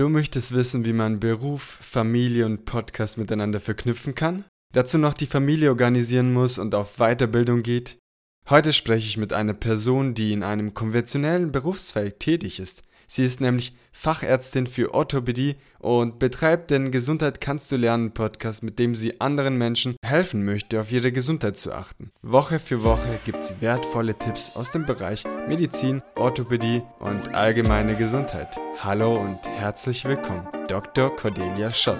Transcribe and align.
Du 0.00 0.08
möchtest 0.08 0.54
wissen, 0.54 0.86
wie 0.86 0.94
man 0.94 1.20
Beruf, 1.20 1.60
Familie 1.62 2.46
und 2.46 2.64
Podcast 2.64 3.18
miteinander 3.18 3.60
verknüpfen 3.60 4.14
kann? 4.14 4.46
Dazu 4.72 4.96
noch 4.96 5.12
die 5.12 5.26
Familie 5.26 5.68
organisieren 5.68 6.32
muss 6.32 6.56
und 6.56 6.74
auf 6.74 6.96
Weiterbildung 6.96 7.62
geht? 7.62 7.98
Heute 8.48 8.72
spreche 8.72 9.06
ich 9.06 9.18
mit 9.18 9.34
einer 9.34 9.52
Person, 9.52 10.14
die 10.14 10.32
in 10.32 10.42
einem 10.42 10.72
konventionellen 10.72 11.52
Berufszweig 11.52 12.18
tätig 12.18 12.60
ist. 12.60 12.82
Sie 13.12 13.24
ist 13.24 13.40
nämlich 13.40 13.74
Fachärztin 13.90 14.68
für 14.68 14.94
Orthopädie 14.94 15.56
und 15.80 16.20
betreibt 16.20 16.70
den 16.70 16.92
Gesundheit 16.92 17.40
kannst 17.40 17.72
du 17.72 17.76
lernen 17.76 18.14
Podcast, 18.14 18.62
mit 18.62 18.78
dem 18.78 18.94
sie 18.94 19.20
anderen 19.20 19.56
Menschen 19.58 19.96
helfen 20.06 20.44
möchte, 20.44 20.78
auf 20.78 20.92
ihre 20.92 21.10
Gesundheit 21.10 21.56
zu 21.56 21.72
achten. 21.72 22.12
Woche 22.22 22.60
für 22.60 22.84
Woche 22.84 23.18
gibt 23.24 23.42
sie 23.42 23.60
wertvolle 23.60 24.16
Tipps 24.16 24.54
aus 24.54 24.70
dem 24.70 24.86
Bereich 24.86 25.24
Medizin, 25.48 26.02
Orthopädie 26.14 26.82
und 27.00 27.34
allgemeine 27.34 27.96
Gesundheit. 27.96 28.56
Hallo 28.78 29.20
und 29.20 29.40
herzlich 29.42 30.04
willkommen, 30.04 30.46
Dr. 30.68 31.16
Cordelia 31.16 31.72
Schott. 31.72 31.98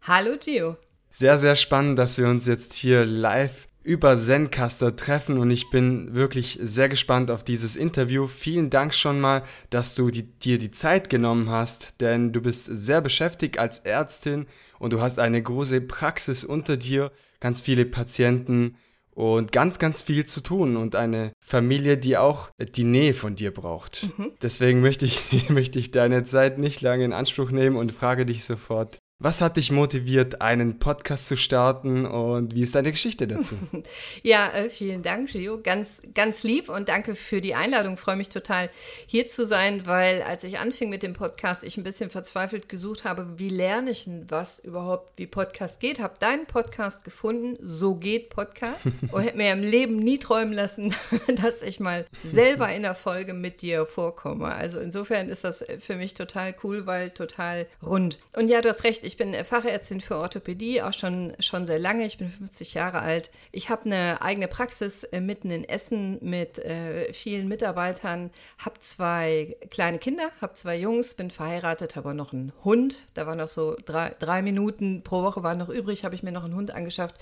Hallo 0.00 0.38
Gio. 0.42 0.78
Sehr, 1.10 1.36
sehr 1.36 1.54
spannend, 1.54 1.98
dass 1.98 2.16
wir 2.16 2.28
uns 2.28 2.46
jetzt 2.46 2.72
hier 2.72 3.04
live 3.04 3.68
über 3.82 4.16
Zencaster 4.16 4.94
treffen 4.94 5.38
und 5.38 5.50
ich 5.50 5.70
bin 5.70 6.14
wirklich 6.14 6.58
sehr 6.60 6.88
gespannt 6.88 7.30
auf 7.30 7.44
dieses 7.44 7.76
Interview. 7.76 8.26
Vielen 8.26 8.68
Dank 8.68 8.94
schon 8.94 9.20
mal, 9.20 9.42
dass 9.70 9.94
du 9.94 10.10
die, 10.10 10.24
dir 10.24 10.58
die 10.58 10.70
Zeit 10.70 11.08
genommen 11.08 11.48
hast, 11.48 12.00
denn 12.00 12.32
du 12.32 12.42
bist 12.42 12.66
sehr 12.66 13.00
beschäftigt 13.00 13.58
als 13.58 13.78
Ärztin 13.80 14.46
und 14.78 14.92
du 14.92 15.00
hast 15.00 15.18
eine 15.18 15.42
große 15.42 15.80
Praxis 15.80 16.44
unter 16.44 16.76
dir, 16.76 17.10
ganz 17.40 17.62
viele 17.62 17.86
Patienten 17.86 18.76
und 19.12 19.52
ganz, 19.52 19.78
ganz 19.78 20.02
viel 20.02 20.24
zu 20.24 20.40
tun 20.40 20.76
und 20.76 20.94
eine 20.94 21.32
Familie, 21.44 21.98
die 21.98 22.16
auch 22.16 22.50
die 22.58 22.84
Nähe 22.84 23.14
von 23.14 23.34
dir 23.34 23.52
braucht. 23.52 24.08
Mhm. 24.16 24.32
Deswegen 24.42 24.80
möchte 24.80 25.06
ich, 25.06 25.22
möchte 25.48 25.78
ich 25.78 25.90
deine 25.90 26.24
Zeit 26.24 26.58
nicht 26.58 26.80
lange 26.80 27.04
in 27.04 27.12
Anspruch 27.12 27.50
nehmen 27.50 27.76
und 27.76 27.92
frage 27.92 28.26
dich 28.26 28.44
sofort, 28.44 28.98
was 29.22 29.42
hat 29.42 29.58
dich 29.58 29.70
motiviert, 29.70 30.40
einen 30.40 30.78
Podcast 30.78 31.26
zu 31.26 31.36
starten 31.36 32.06
und 32.06 32.54
wie 32.54 32.62
ist 32.62 32.74
deine 32.74 32.90
Geschichte 32.90 33.28
dazu? 33.28 33.54
Ja, 34.22 34.50
äh, 34.52 34.70
vielen 34.70 35.02
Dank, 35.02 35.30
Gio. 35.30 35.60
Ganz, 35.62 36.00
ganz 36.14 36.42
lieb 36.42 36.68
und 36.68 36.88
danke 36.88 37.14
für 37.14 37.40
die 37.40 37.54
Einladung. 37.54 37.94
Ich 37.94 38.00
freue 38.00 38.16
mich 38.16 38.28
total, 38.28 38.70
hier 39.06 39.28
zu 39.28 39.44
sein, 39.44 39.86
weil 39.86 40.22
als 40.22 40.44
ich 40.44 40.58
anfing 40.58 40.88
mit 40.88 41.02
dem 41.02 41.12
Podcast, 41.12 41.64
ich 41.64 41.76
ein 41.76 41.84
bisschen 41.84 42.10
verzweifelt 42.10 42.68
gesucht 42.68 43.04
habe, 43.04 43.38
wie 43.38 43.48
lerne 43.48 43.90
ich 43.90 44.04
denn 44.04 44.26
was 44.28 44.58
überhaupt, 44.60 45.12
wie 45.16 45.26
Podcast 45.26 45.80
geht. 45.80 46.00
Habe 46.00 46.14
deinen 46.18 46.46
Podcast 46.46 47.04
gefunden, 47.04 47.56
So 47.60 47.94
geht 47.94 48.30
Podcast 48.30 48.80
und 49.12 49.22
hätte 49.22 49.36
mir 49.36 49.52
im 49.52 49.62
Leben 49.62 49.96
nie 49.96 50.18
träumen 50.18 50.54
lassen, 50.54 50.94
dass 51.42 51.62
ich 51.62 51.78
mal 51.78 52.06
selber 52.32 52.72
in 52.72 52.82
der 52.82 52.94
Folge 52.94 53.34
mit 53.34 53.60
dir 53.60 53.84
vorkomme. 53.86 54.46
Also 54.46 54.80
insofern 54.80 55.28
ist 55.28 55.44
das 55.44 55.64
für 55.80 55.96
mich 55.96 56.14
total 56.14 56.54
cool, 56.64 56.86
weil 56.86 57.10
total 57.10 57.66
rund. 57.82 58.18
Und 58.34 58.48
ja, 58.48 58.62
du 58.62 58.68
hast 58.68 58.84
recht, 58.84 59.04
ich 59.10 59.16
bin 59.16 59.34
Fachärztin 59.44 60.00
für 60.00 60.18
Orthopädie, 60.18 60.82
auch 60.82 60.92
schon, 60.92 61.32
schon 61.40 61.66
sehr 61.66 61.80
lange. 61.80 62.06
Ich 62.06 62.16
bin 62.16 62.28
50 62.28 62.74
Jahre 62.74 63.00
alt. 63.00 63.32
Ich 63.50 63.68
habe 63.68 63.86
eine 63.86 64.22
eigene 64.22 64.46
Praxis 64.46 65.02
äh, 65.02 65.20
mitten 65.20 65.50
in 65.50 65.68
Essen 65.68 66.18
mit 66.20 66.60
äh, 66.60 67.12
vielen 67.12 67.48
Mitarbeitern, 67.48 68.30
habe 68.58 68.78
zwei 68.78 69.56
kleine 69.68 69.98
Kinder, 69.98 70.30
habe 70.40 70.54
zwei 70.54 70.76
Jungs, 70.78 71.14
bin 71.14 71.32
verheiratet, 71.32 71.96
habe 71.96 72.14
noch 72.14 72.32
einen 72.32 72.52
Hund. 72.62 73.08
Da 73.14 73.26
war 73.26 73.34
noch 73.34 73.48
so 73.48 73.76
drei, 73.84 74.14
drei 74.20 74.42
Minuten 74.42 75.02
pro 75.02 75.24
Woche 75.24 75.42
waren 75.42 75.58
noch 75.58 75.70
übrig, 75.70 76.04
habe 76.04 76.14
ich 76.14 76.22
mir 76.22 76.30
noch 76.30 76.44
einen 76.44 76.54
Hund 76.54 76.70
angeschafft. 76.70 77.16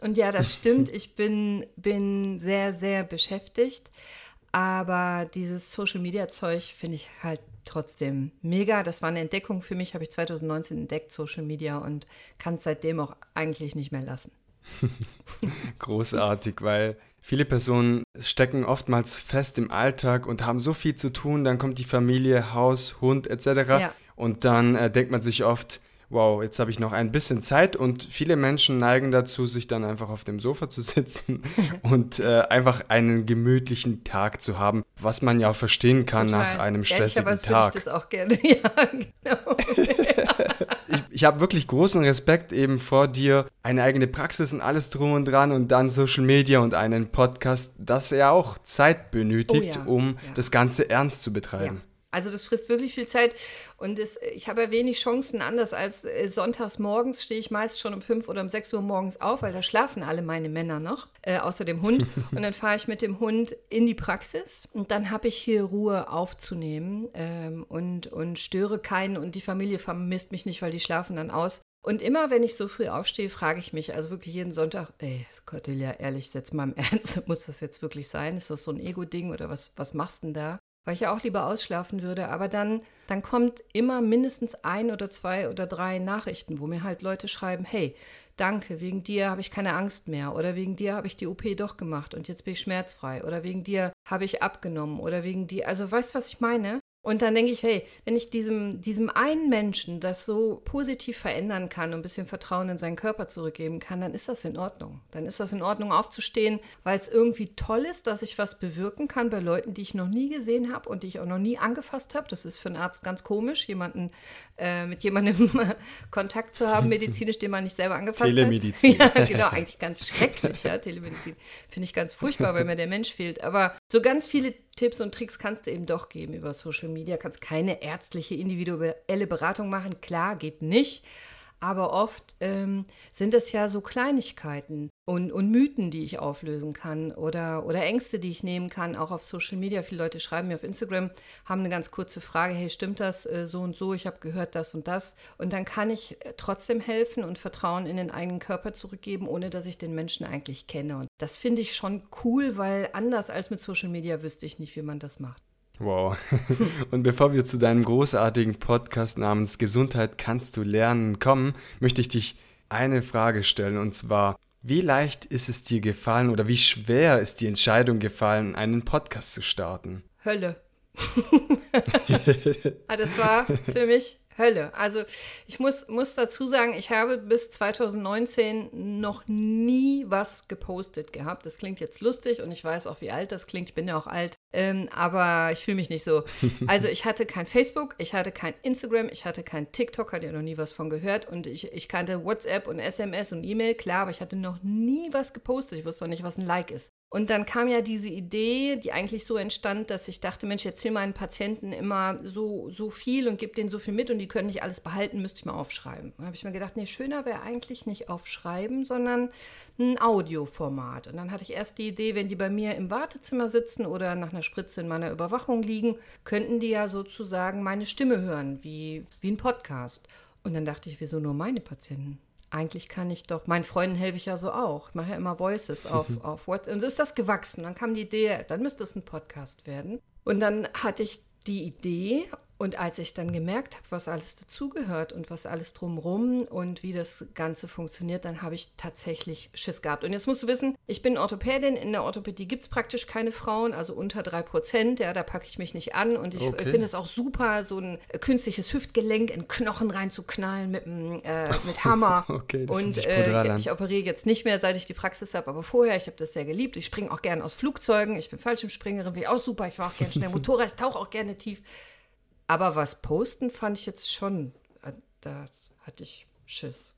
Und 0.00 0.16
ja, 0.16 0.32
das 0.32 0.50
stimmt, 0.50 0.88
ich 0.88 1.14
bin, 1.14 1.66
bin 1.76 2.40
sehr, 2.40 2.72
sehr 2.72 3.04
beschäftigt. 3.04 3.90
Aber 4.50 5.28
dieses 5.34 5.72
Social-Media-Zeug 5.72 6.62
finde 6.62 6.96
ich 6.96 7.10
halt 7.22 7.40
trotzdem 7.64 8.32
mega. 8.42 8.82
Das 8.82 9.02
war 9.02 9.08
eine 9.08 9.20
Entdeckung 9.20 9.62
für 9.62 9.74
mich, 9.74 9.94
habe 9.94 10.04
ich 10.04 10.10
2019 10.10 10.78
entdeckt, 10.78 11.12
Social 11.12 11.42
Media, 11.42 11.78
und 11.78 12.06
kann 12.38 12.56
es 12.56 12.64
seitdem 12.64 13.00
auch 13.00 13.16
eigentlich 13.34 13.74
nicht 13.74 13.92
mehr 13.92 14.02
lassen. 14.02 14.32
Großartig, 15.78 16.56
weil 16.60 16.96
viele 17.20 17.44
Personen 17.44 18.02
stecken 18.18 18.64
oftmals 18.64 19.16
fest 19.16 19.58
im 19.58 19.70
Alltag 19.70 20.26
und 20.26 20.44
haben 20.44 20.60
so 20.60 20.72
viel 20.72 20.96
zu 20.96 21.10
tun, 21.10 21.44
dann 21.44 21.58
kommt 21.58 21.78
die 21.78 21.84
Familie, 21.84 22.54
Haus, 22.54 23.00
Hund 23.00 23.26
etc. 23.26 23.46
Ja. 23.46 23.92
Und 24.16 24.44
dann 24.44 24.74
äh, 24.76 24.90
denkt 24.90 25.10
man 25.10 25.22
sich 25.22 25.44
oft, 25.44 25.80
wow, 26.10 26.42
jetzt 26.42 26.58
habe 26.58 26.70
ich 26.70 26.78
noch 26.78 26.92
ein 26.92 27.12
bisschen 27.12 27.42
Zeit 27.42 27.76
und 27.76 28.06
viele 28.10 28.36
Menschen 28.36 28.78
neigen 28.78 29.10
dazu, 29.10 29.46
sich 29.46 29.66
dann 29.66 29.84
einfach 29.84 30.08
auf 30.08 30.24
dem 30.24 30.40
Sofa 30.40 30.68
zu 30.68 30.80
sitzen 30.80 31.42
und 31.82 32.18
äh, 32.18 32.42
einfach 32.42 32.82
einen 32.88 33.26
gemütlichen 33.26 34.04
Tag 34.04 34.40
zu 34.42 34.58
haben, 34.58 34.84
was 35.00 35.22
man 35.22 35.40
ja 35.40 35.50
auch 35.50 35.56
verstehen 35.56 36.06
kann 36.06 36.28
Total. 36.28 36.42
nach 36.42 36.58
einem 36.60 36.84
stressigen 36.84 37.26
Ehrlich, 37.26 37.42
Tag. 37.42 37.74
Ich 37.74 37.84
das 37.84 37.92
auch 37.92 38.08
gerne, 38.08 38.38
ja, 38.42 38.70
genau. 39.22 39.56
ich, 40.88 41.02
ich 41.10 41.24
habe 41.24 41.40
wirklich 41.40 41.66
großen 41.66 42.02
Respekt 42.04 42.52
eben 42.52 42.78
vor 42.78 43.08
dir, 43.08 43.46
eine 43.62 43.82
eigene 43.82 44.06
Praxis 44.06 44.52
und 44.52 44.60
alles 44.60 44.90
drum 44.90 45.12
und 45.12 45.26
dran 45.26 45.52
und 45.52 45.68
dann 45.68 45.90
Social 45.90 46.24
Media 46.24 46.60
und 46.60 46.74
einen 46.74 47.10
Podcast, 47.10 47.74
das 47.78 48.10
ja 48.10 48.30
auch 48.30 48.58
Zeit 48.58 49.10
benötigt, 49.10 49.76
oh 49.76 49.80
ja, 49.80 49.84
um 49.86 50.08
ja. 50.08 50.14
das 50.34 50.50
Ganze 50.50 50.90
ernst 50.90 51.22
zu 51.22 51.32
betreiben. 51.32 51.76
Ja. 51.76 51.94
Also 52.14 52.30
das 52.30 52.44
frisst 52.44 52.68
wirklich 52.68 52.94
viel 52.94 53.08
Zeit 53.08 53.34
und 53.76 53.98
das, 53.98 54.18
ich 54.34 54.48
habe 54.48 54.62
ja 54.62 54.70
wenig 54.70 55.00
Chancen, 55.00 55.40
anders 55.40 55.72
als 55.72 56.04
äh, 56.04 56.28
sonntags 56.28 56.78
morgens 56.78 57.22
stehe 57.22 57.40
ich 57.40 57.50
meist 57.50 57.80
schon 57.80 57.94
um 57.94 58.02
5 58.02 58.28
oder 58.28 58.40
um 58.40 58.48
6 58.48 58.72
Uhr 58.74 58.82
morgens 58.82 59.20
auf, 59.20 59.42
weil 59.42 59.52
da 59.52 59.62
schlafen 59.62 60.02
alle 60.02 60.22
meine 60.22 60.48
Männer 60.48 60.80
noch, 60.80 61.08
äh, 61.22 61.38
außer 61.38 61.64
dem 61.64 61.82
Hund. 61.82 62.06
und 62.30 62.42
dann 62.42 62.52
fahre 62.52 62.76
ich 62.76 62.88
mit 62.88 63.02
dem 63.02 63.20
Hund 63.20 63.56
in 63.68 63.86
die 63.86 63.94
Praxis 63.94 64.68
und 64.72 64.90
dann 64.90 65.10
habe 65.10 65.28
ich 65.28 65.36
hier 65.36 65.64
Ruhe 65.64 66.10
aufzunehmen 66.10 67.08
ähm, 67.14 67.64
und, 67.68 68.06
und 68.06 68.38
störe 68.38 68.78
keinen 68.78 69.16
und 69.16 69.34
die 69.34 69.40
Familie 69.40 69.78
vermisst 69.78 70.32
mich 70.32 70.46
nicht, 70.46 70.62
weil 70.62 70.70
die 70.70 70.80
schlafen 70.80 71.16
dann 71.16 71.30
aus. 71.30 71.62
Und 71.84 72.00
immer, 72.00 72.30
wenn 72.30 72.42
ich 72.42 72.56
so 72.56 72.66
früh 72.66 72.88
aufstehe, 72.88 73.28
frage 73.28 73.60
ich 73.60 73.74
mich, 73.74 73.94
also 73.94 74.08
wirklich 74.08 74.34
jeden 74.34 74.52
Sonntag, 74.52 74.88
ey, 74.98 75.26
Cordelia, 75.44 75.92
ehrlich, 75.92 76.32
jetzt 76.32 76.54
mal 76.54 76.64
im 76.64 76.74
Ernst, 76.76 77.28
muss 77.28 77.44
das 77.44 77.60
jetzt 77.60 77.82
wirklich 77.82 78.08
sein? 78.08 78.38
Ist 78.38 78.48
das 78.48 78.64
so 78.64 78.70
ein 78.70 78.80
Ego-Ding 78.80 79.30
oder 79.30 79.50
was, 79.50 79.72
was 79.76 79.92
machst 79.92 80.22
du 80.22 80.28
denn 80.28 80.34
da? 80.34 80.58
Weil 80.84 80.94
ich 80.94 81.00
ja 81.00 81.12
auch 81.12 81.22
lieber 81.22 81.46
ausschlafen 81.46 82.02
würde. 82.02 82.28
Aber 82.28 82.48
dann, 82.48 82.82
dann 83.06 83.22
kommt 83.22 83.62
immer 83.72 84.00
mindestens 84.00 84.54
ein 84.64 84.90
oder 84.90 85.10
zwei 85.10 85.48
oder 85.48 85.66
drei 85.66 85.98
Nachrichten, 85.98 86.58
wo 86.60 86.66
mir 86.66 86.82
halt 86.82 87.02
Leute 87.02 87.28
schreiben, 87.28 87.64
hey, 87.64 87.94
danke, 88.36 88.80
wegen 88.80 89.02
dir 89.02 89.30
habe 89.30 89.40
ich 89.40 89.50
keine 89.50 89.74
Angst 89.74 90.08
mehr 90.08 90.34
oder 90.34 90.56
wegen 90.56 90.76
dir 90.76 90.94
habe 90.94 91.06
ich 91.06 91.16
die 91.16 91.26
OP 91.26 91.42
doch 91.56 91.76
gemacht 91.76 92.14
und 92.14 92.28
jetzt 92.28 92.44
bin 92.44 92.52
ich 92.52 92.60
schmerzfrei 92.60 93.22
oder 93.24 93.44
wegen 93.44 93.64
dir 93.64 93.92
habe 94.08 94.24
ich 94.24 94.42
abgenommen 94.42 95.00
oder 95.00 95.24
wegen 95.24 95.46
dir, 95.46 95.68
also 95.68 95.90
weißt 95.90 96.10
du, 96.10 96.18
was 96.18 96.28
ich 96.28 96.40
meine? 96.40 96.80
Und 97.04 97.20
dann 97.20 97.34
denke 97.34 97.52
ich, 97.52 97.62
hey, 97.62 97.86
wenn 98.06 98.16
ich 98.16 98.30
diesem, 98.30 98.80
diesem 98.80 99.10
einen 99.10 99.50
Menschen 99.50 100.00
das 100.00 100.24
so 100.24 100.62
positiv 100.64 101.18
verändern 101.18 101.68
kann 101.68 101.90
und 101.90 101.98
ein 101.98 102.02
bisschen 102.02 102.26
Vertrauen 102.26 102.70
in 102.70 102.78
seinen 102.78 102.96
Körper 102.96 103.26
zurückgeben 103.26 103.78
kann, 103.78 104.00
dann 104.00 104.14
ist 104.14 104.26
das 104.26 104.42
in 104.46 104.56
Ordnung. 104.56 105.02
Dann 105.10 105.26
ist 105.26 105.38
das 105.38 105.52
in 105.52 105.60
Ordnung 105.60 105.92
aufzustehen, 105.92 106.60
weil 106.82 106.98
es 106.98 107.10
irgendwie 107.10 107.54
toll 107.56 107.80
ist, 107.80 108.06
dass 108.06 108.22
ich 108.22 108.38
was 108.38 108.58
bewirken 108.58 109.06
kann 109.06 109.28
bei 109.28 109.40
Leuten, 109.40 109.74
die 109.74 109.82
ich 109.82 109.92
noch 109.92 110.08
nie 110.08 110.30
gesehen 110.30 110.72
habe 110.72 110.88
und 110.88 111.02
die 111.02 111.08
ich 111.08 111.20
auch 111.20 111.26
noch 111.26 111.36
nie 111.36 111.58
angefasst 111.58 112.14
habe. 112.14 112.26
Das 112.30 112.46
ist 112.46 112.56
für 112.56 112.70
einen 112.70 112.78
Arzt 112.78 113.04
ganz 113.04 113.22
komisch, 113.22 113.68
jemanden 113.68 114.10
äh, 114.56 114.86
mit 114.86 115.02
jemandem 115.02 115.50
Kontakt 116.10 116.56
zu 116.56 116.68
haben, 116.68 116.88
medizinisch, 116.88 117.38
den 117.38 117.50
man 117.50 117.64
nicht 117.64 117.76
selber 117.76 117.96
angefasst 117.96 118.30
Telemedizin. 118.30 118.98
hat. 118.98 119.14
ja, 119.18 119.24
genau, 119.26 119.48
eigentlich 119.48 119.78
ganz 119.78 120.08
schrecklich, 120.08 120.62
ja, 120.62 120.78
Telemedizin. 120.78 121.36
Finde 121.68 121.84
ich 121.84 121.92
ganz 121.92 122.14
furchtbar, 122.14 122.54
weil 122.54 122.64
mir 122.64 122.76
der 122.76 122.86
Mensch 122.86 123.12
fehlt. 123.12 123.44
Aber 123.44 123.76
so 123.92 124.00
ganz 124.00 124.26
viele 124.26 124.54
Tipps 124.76 125.00
und 125.00 125.14
Tricks 125.14 125.38
kannst 125.38 125.66
du 125.66 125.70
eben 125.70 125.86
doch 125.86 126.08
geben 126.08 126.34
über 126.34 126.52
Social 126.54 126.88
Media. 126.88 127.16
Kannst 127.16 127.40
keine 127.40 127.82
ärztliche 127.82 128.34
individuelle 128.34 129.26
Beratung 129.26 129.68
machen. 129.68 130.00
Klar, 130.00 130.36
geht 130.36 130.62
nicht. 130.62 131.04
Aber 131.60 131.92
oft 131.92 132.36
ähm, 132.40 132.84
sind 133.12 133.34
es 133.34 133.52
ja 133.52 133.68
so 133.68 133.80
Kleinigkeiten 133.80 134.90
und, 135.06 135.32
und 135.32 135.50
Mythen, 135.50 135.90
die 135.90 136.02
ich 136.02 136.18
auflösen 136.18 136.72
kann 136.72 137.12
oder, 137.12 137.66
oder 137.66 137.82
Ängste, 137.84 138.18
die 138.18 138.30
ich 138.30 138.42
nehmen 138.42 138.70
kann, 138.70 138.96
auch 138.96 139.10
auf 139.10 139.22
Social 139.22 139.58
Media. 139.58 139.82
Viele 139.82 140.02
Leute 140.02 140.18
schreiben 140.18 140.48
mir 140.48 140.54
auf 140.54 140.64
Instagram, 140.64 141.10
haben 141.44 141.60
eine 141.60 141.68
ganz 141.68 141.90
kurze 141.90 142.22
Frage, 142.22 142.54
hey, 142.54 142.70
stimmt 142.70 143.00
das 143.00 143.26
äh, 143.26 143.46
so 143.46 143.60
und 143.60 143.76
so? 143.76 143.92
Ich 143.92 144.06
habe 144.06 144.16
gehört 144.20 144.54
das 144.54 144.74
und 144.74 144.88
das. 144.88 145.14
Und 145.36 145.52
dann 145.52 145.66
kann 145.66 145.90
ich 145.90 146.16
äh, 146.24 146.32
trotzdem 146.36 146.80
helfen 146.80 147.22
und 147.22 147.38
Vertrauen 147.38 147.84
in 147.84 147.98
den 147.98 148.10
eigenen 148.10 148.38
Körper 148.38 148.72
zurückgeben, 148.72 149.28
ohne 149.28 149.50
dass 149.50 149.66
ich 149.66 149.76
den 149.76 149.94
Menschen 149.94 150.24
eigentlich 150.24 150.66
kenne. 150.66 150.96
Und 150.96 151.08
das 151.18 151.36
finde 151.36 151.60
ich 151.60 151.76
schon 151.76 152.02
cool, 152.24 152.56
weil 152.56 152.88
anders 152.94 153.28
als 153.28 153.50
mit 153.50 153.60
Social 153.60 153.90
Media 153.90 154.22
wüsste 154.22 154.46
ich 154.46 154.58
nicht, 154.58 154.74
wie 154.74 154.82
man 154.82 154.98
das 154.98 155.20
macht. 155.20 155.42
Wow. 155.80 156.16
Und 156.92 157.02
bevor 157.02 157.32
wir 157.32 157.44
zu 157.44 157.58
deinem 157.58 157.84
großartigen 157.84 158.54
Podcast 158.54 159.18
namens 159.18 159.58
Gesundheit 159.58 160.18
kannst 160.18 160.56
du 160.56 160.62
lernen 160.62 161.18
kommen, 161.18 161.54
möchte 161.80 162.00
ich 162.00 162.08
dich 162.08 162.36
eine 162.68 163.02
Frage 163.02 163.42
stellen 163.42 163.76
und 163.76 163.94
zwar, 163.94 164.36
wie 164.66 164.80
leicht 164.80 165.26
ist 165.26 165.50
es 165.50 165.62
dir 165.62 165.82
gefallen 165.82 166.30
oder 166.30 166.48
wie 166.48 166.56
schwer 166.56 167.18
ist 167.18 167.42
die 167.42 167.46
Entscheidung 167.46 167.98
gefallen, 167.98 168.56
einen 168.56 168.82
Podcast 168.82 169.34
zu 169.34 169.42
starten? 169.42 170.02
Hölle. 170.24 170.56
ah, 172.88 172.96
das 172.96 173.18
war 173.18 173.44
für 173.44 173.86
mich 173.86 174.18
Hölle. 174.38 174.74
Also 174.74 175.02
ich 175.46 175.58
muss, 175.58 175.88
muss 175.88 176.14
dazu 176.14 176.46
sagen, 176.46 176.74
ich 176.76 176.90
habe 176.90 177.18
bis 177.18 177.50
2019 177.50 179.00
noch 179.00 179.24
nie 179.26 180.04
was 180.08 180.48
gepostet 180.48 181.12
gehabt. 181.12 181.46
Das 181.46 181.58
klingt 181.58 181.80
jetzt 181.80 182.00
lustig 182.00 182.42
und 182.42 182.50
ich 182.50 182.64
weiß 182.64 182.86
auch, 182.86 183.00
wie 183.00 183.10
alt 183.10 183.32
das 183.32 183.46
klingt. 183.46 183.68
Ich 183.68 183.74
bin 183.74 183.88
ja 183.88 183.96
auch 183.96 184.06
alt. 184.06 184.36
Ähm, 184.52 184.88
aber 184.94 185.52
ich 185.52 185.64
fühle 185.64 185.76
mich 185.76 185.90
nicht 185.90 186.04
so. 186.04 186.24
Also 186.66 186.88
ich 186.88 187.04
hatte 187.04 187.26
kein 187.26 187.46
Facebook, 187.46 187.94
ich 187.98 188.14
hatte 188.14 188.32
kein 188.32 188.54
Instagram, 188.62 189.08
ich 189.10 189.24
hatte 189.24 189.42
kein 189.42 189.70
TikTok, 189.70 190.12
hatte 190.12 190.26
ja 190.26 190.32
noch 190.32 190.42
nie 190.42 190.56
was 190.56 190.72
von 190.72 190.88
gehört. 190.88 191.28
Und 191.28 191.46
ich, 191.46 191.72
ich 191.72 191.88
kannte 191.88 192.24
WhatsApp 192.24 192.66
und 192.66 192.78
SMS 192.78 193.32
und 193.32 193.44
E-Mail, 193.44 193.74
klar, 193.74 194.02
aber 194.02 194.10
ich 194.10 194.20
hatte 194.20 194.36
noch 194.36 194.62
nie 194.62 195.12
was 195.12 195.32
gepostet. 195.32 195.78
Ich 195.78 195.84
wusste 195.84 196.04
auch 196.04 196.08
nicht, 196.08 196.22
was 196.22 196.38
ein 196.38 196.46
Like 196.46 196.70
ist. 196.70 196.92
Und 197.14 197.30
dann 197.30 197.46
kam 197.46 197.68
ja 197.68 197.80
diese 197.80 198.08
Idee, 198.08 198.74
die 198.74 198.90
eigentlich 198.90 199.24
so 199.24 199.36
entstand, 199.36 199.88
dass 199.90 200.08
ich 200.08 200.18
dachte, 200.18 200.46
Mensch, 200.46 200.66
erzähl 200.66 200.90
meinen 200.90 201.12
Patienten 201.12 201.72
immer 201.72 202.18
so, 202.24 202.70
so 202.70 202.90
viel 202.90 203.28
und 203.28 203.38
gib 203.38 203.54
denen 203.54 203.68
so 203.68 203.78
viel 203.78 203.94
mit 203.94 204.10
und 204.10 204.18
die 204.18 204.26
können 204.26 204.48
nicht 204.48 204.64
alles 204.64 204.80
behalten, 204.80 205.22
müsste 205.22 205.38
ich 205.38 205.44
mal 205.44 205.52
aufschreiben. 205.52 206.12
Dann 206.16 206.26
habe 206.26 206.34
ich 206.34 206.42
mir 206.42 206.50
gedacht, 206.50 206.76
nee, 206.76 206.86
schöner 206.86 207.24
wäre 207.24 207.42
eigentlich 207.42 207.86
nicht 207.86 208.08
aufschreiben, 208.08 208.84
sondern 208.84 209.30
ein 209.78 210.00
Audioformat. 210.00 211.06
Und 211.06 211.16
dann 211.16 211.30
hatte 211.30 211.44
ich 211.44 211.52
erst 211.52 211.78
die 211.78 211.86
Idee, 211.86 212.16
wenn 212.16 212.26
die 212.26 212.34
bei 212.34 212.50
mir 212.50 212.74
im 212.74 212.90
Wartezimmer 212.90 213.46
sitzen 213.46 213.86
oder 213.86 214.16
nach 214.16 214.32
einer 214.32 214.42
Spritze 214.42 214.80
in 214.80 214.88
meiner 214.88 215.12
Überwachung 215.12 215.62
liegen, 215.62 215.94
könnten 216.24 216.58
die 216.58 216.70
ja 216.70 216.88
sozusagen 216.88 217.62
meine 217.62 217.86
Stimme 217.86 218.22
hören, 218.22 218.58
wie, 218.62 219.06
wie 219.20 219.30
ein 219.30 219.36
Podcast. 219.36 220.08
Und 220.42 220.54
dann 220.54 220.64
dachte 220.64 220.90
ich, 220.90 221.00
wieso 221.00 221.20
nur 221.20 221.32
meine 221.32 221.60
Patienten? 221.60 222.18
Eigentlich 222.54 222.88
kann 222.88 223.10
ich 223.10 223.24
doch, 223.24 223.46
meinen 223.46 223.64
Freunden 223.64 223.96
helfe 223.96 224.16
ich 224.16 224.26
ja 224.26 224.36
so 224.36 224.52
auch. 224.52 224.90
Ich 224.90 224.94
mache 224.94 225.10
ja 225.10 225.16
immer 225.16 225.38
Voices 225.38 225.86
auf, 225.86 226.06
auf 226.22 226.46
WhatsApp. 226.46 226.74
Und 226.74 226.80
so 226.80 226.86
ist 226.86 226.98
das 226.98 227.14
gewachsen. 227.14 227.64
Dann 227.64 227.74
kam 227.74 227.94
die 227.94 228.02
Idee, 228.02 228.44
dann 228.46 228.62
müsste 228.62 228.84
es 228.84 228.94
ein 228.94 229.04
Podcast 229.04 229.66
werden. 229.66 230.00
Und 230.24 230.40
dann 230.40 230.68
hatte 230.72 231.02
ich 231.02 231.20
die 231.46 231.64
Idee 231.64 232.26
und 232.56 232.78
als 232.78 232.98
ich 233.00 233.14
dann 233.14 233.32
gemerkt 233.32 233.74
habe, 233.74 233.84
was 233.90 234.06
alles 234.06 234.36
dazugehört 234.36 235.12
und 235.12 235.28
was 235.28 235.44
alles 235.44 235.72
drumrum 235.72 236.42
und 236.42 236.84
wie 236.84 236.92
das 236.92 237.24
Ganze 237.34 237.66
funktioniert, 237.66 238.24
dann 238.24 238.42
habe 238.42 238.54
ich 238.54 238.68
tatsächlich 238.76 239.50
Schiss 239.54 239.82
gehabt. 239.82 240.04
Und 240.04 240.12
jetzt 240.12 240.28
musst 240.28 240.42
du 240.42 240.46
wissen, 240.46 240.76
ich 240.86 241.02
bin 241.02 241.18
Orthopädin. 241.18 241.76
In 241.76 241.90
der 241.90 242.04
Orthopädie 242.04 242.46
gibt 242.46 242.62
es 242.62 242.68
praktisch 242.68 243.08
keine 243.08 243.32
Frauen, 243.32 243.72
also 243.72 243.92
unter 243.94 244.22
drei 244.22 244.42
Prozent. 244.42 245.00
Ja, 245.00 245.12
da 245.12 245.24
packe 245.24 245.46
ich 245.48 245.58
mich 245.58 245.74
nicht 245.74 245.96
an. 245.96 246.16
Und 246.16 246.34
ich 246.34 246.42
okay. 246.42 246.66
finde 246.66 246.84
es 246.84 246.94
auch 246.94 247.06
super, 247.06 247.64
so 247.64 247.80
ein 247.80 247.98
künstliches 248.20 248.72
Hüftgelenk 248.72 249.30
in 249.30 249.48
Knochen 249.48 249.90
reinzuknallen 249.90 250.70
mit, 250.70 250.86
äh, 250.86 251.48
mit 251.64 251.84
Hammer. 251.84 252.24
okay, 252.28 252.66
das 252.66 252.76
und 252.76 253.04
äh, 253.04 253.56
ich 253.56 253.72
operiere 253.72 254.04
jetzt 254.04 254.26
nicht 254.26 254.44
mehr, 254.44 254.60
seit 254.60 254.76
ich 254.76 254.86
die 254.86 254.94
Praxis 254.94 255.34
habe, 255.34 255.48
aber 255.48 255.64
vorher, 255.64 255.96
ich 255.96 256.06
habe 256.06 256.16
das 256.16 256.32
sehr 256.32 256.44
geliebt. 256.44 256.76
Ich 256.76 256.86
springe 256.86 257.10
auch 257.10 257.20
gerne 257.20 257.42
aus 257.42 257.54
Flugzeugen. 257.54 258.14
Ich 258.14 258.30
bin 258.30 258.38
Fallschirmspringerin, 258.38 259.16
wie 259.16 259.26
auch 259.26 259.38
super. 259.38 259.66
Ich 259.66 259.78
war 259.80 259.88
auch 259.88 259.96
gerne 259.96 260.12
schnell 260.12 260.28
Motorrad, 260.30 260.68
ich 260.68 260.74
tauche 260.74 260.98
auch 260.98 261.10
gerne 261.10 261.36
tief. 261.36 261.60
Aber 262.46 262.76
was 262.76 263.00
posten 263.00 263.50
fand 263.50 263.78
ich 263.78 263.86
jetzt 263.86 264.12
schon, 264.12 264.52
äh, 264.82 264.92
da 265.20 265.46
hatte 265.82 266.02
ich 266.02 266.26
Schiss. 266.46 266.92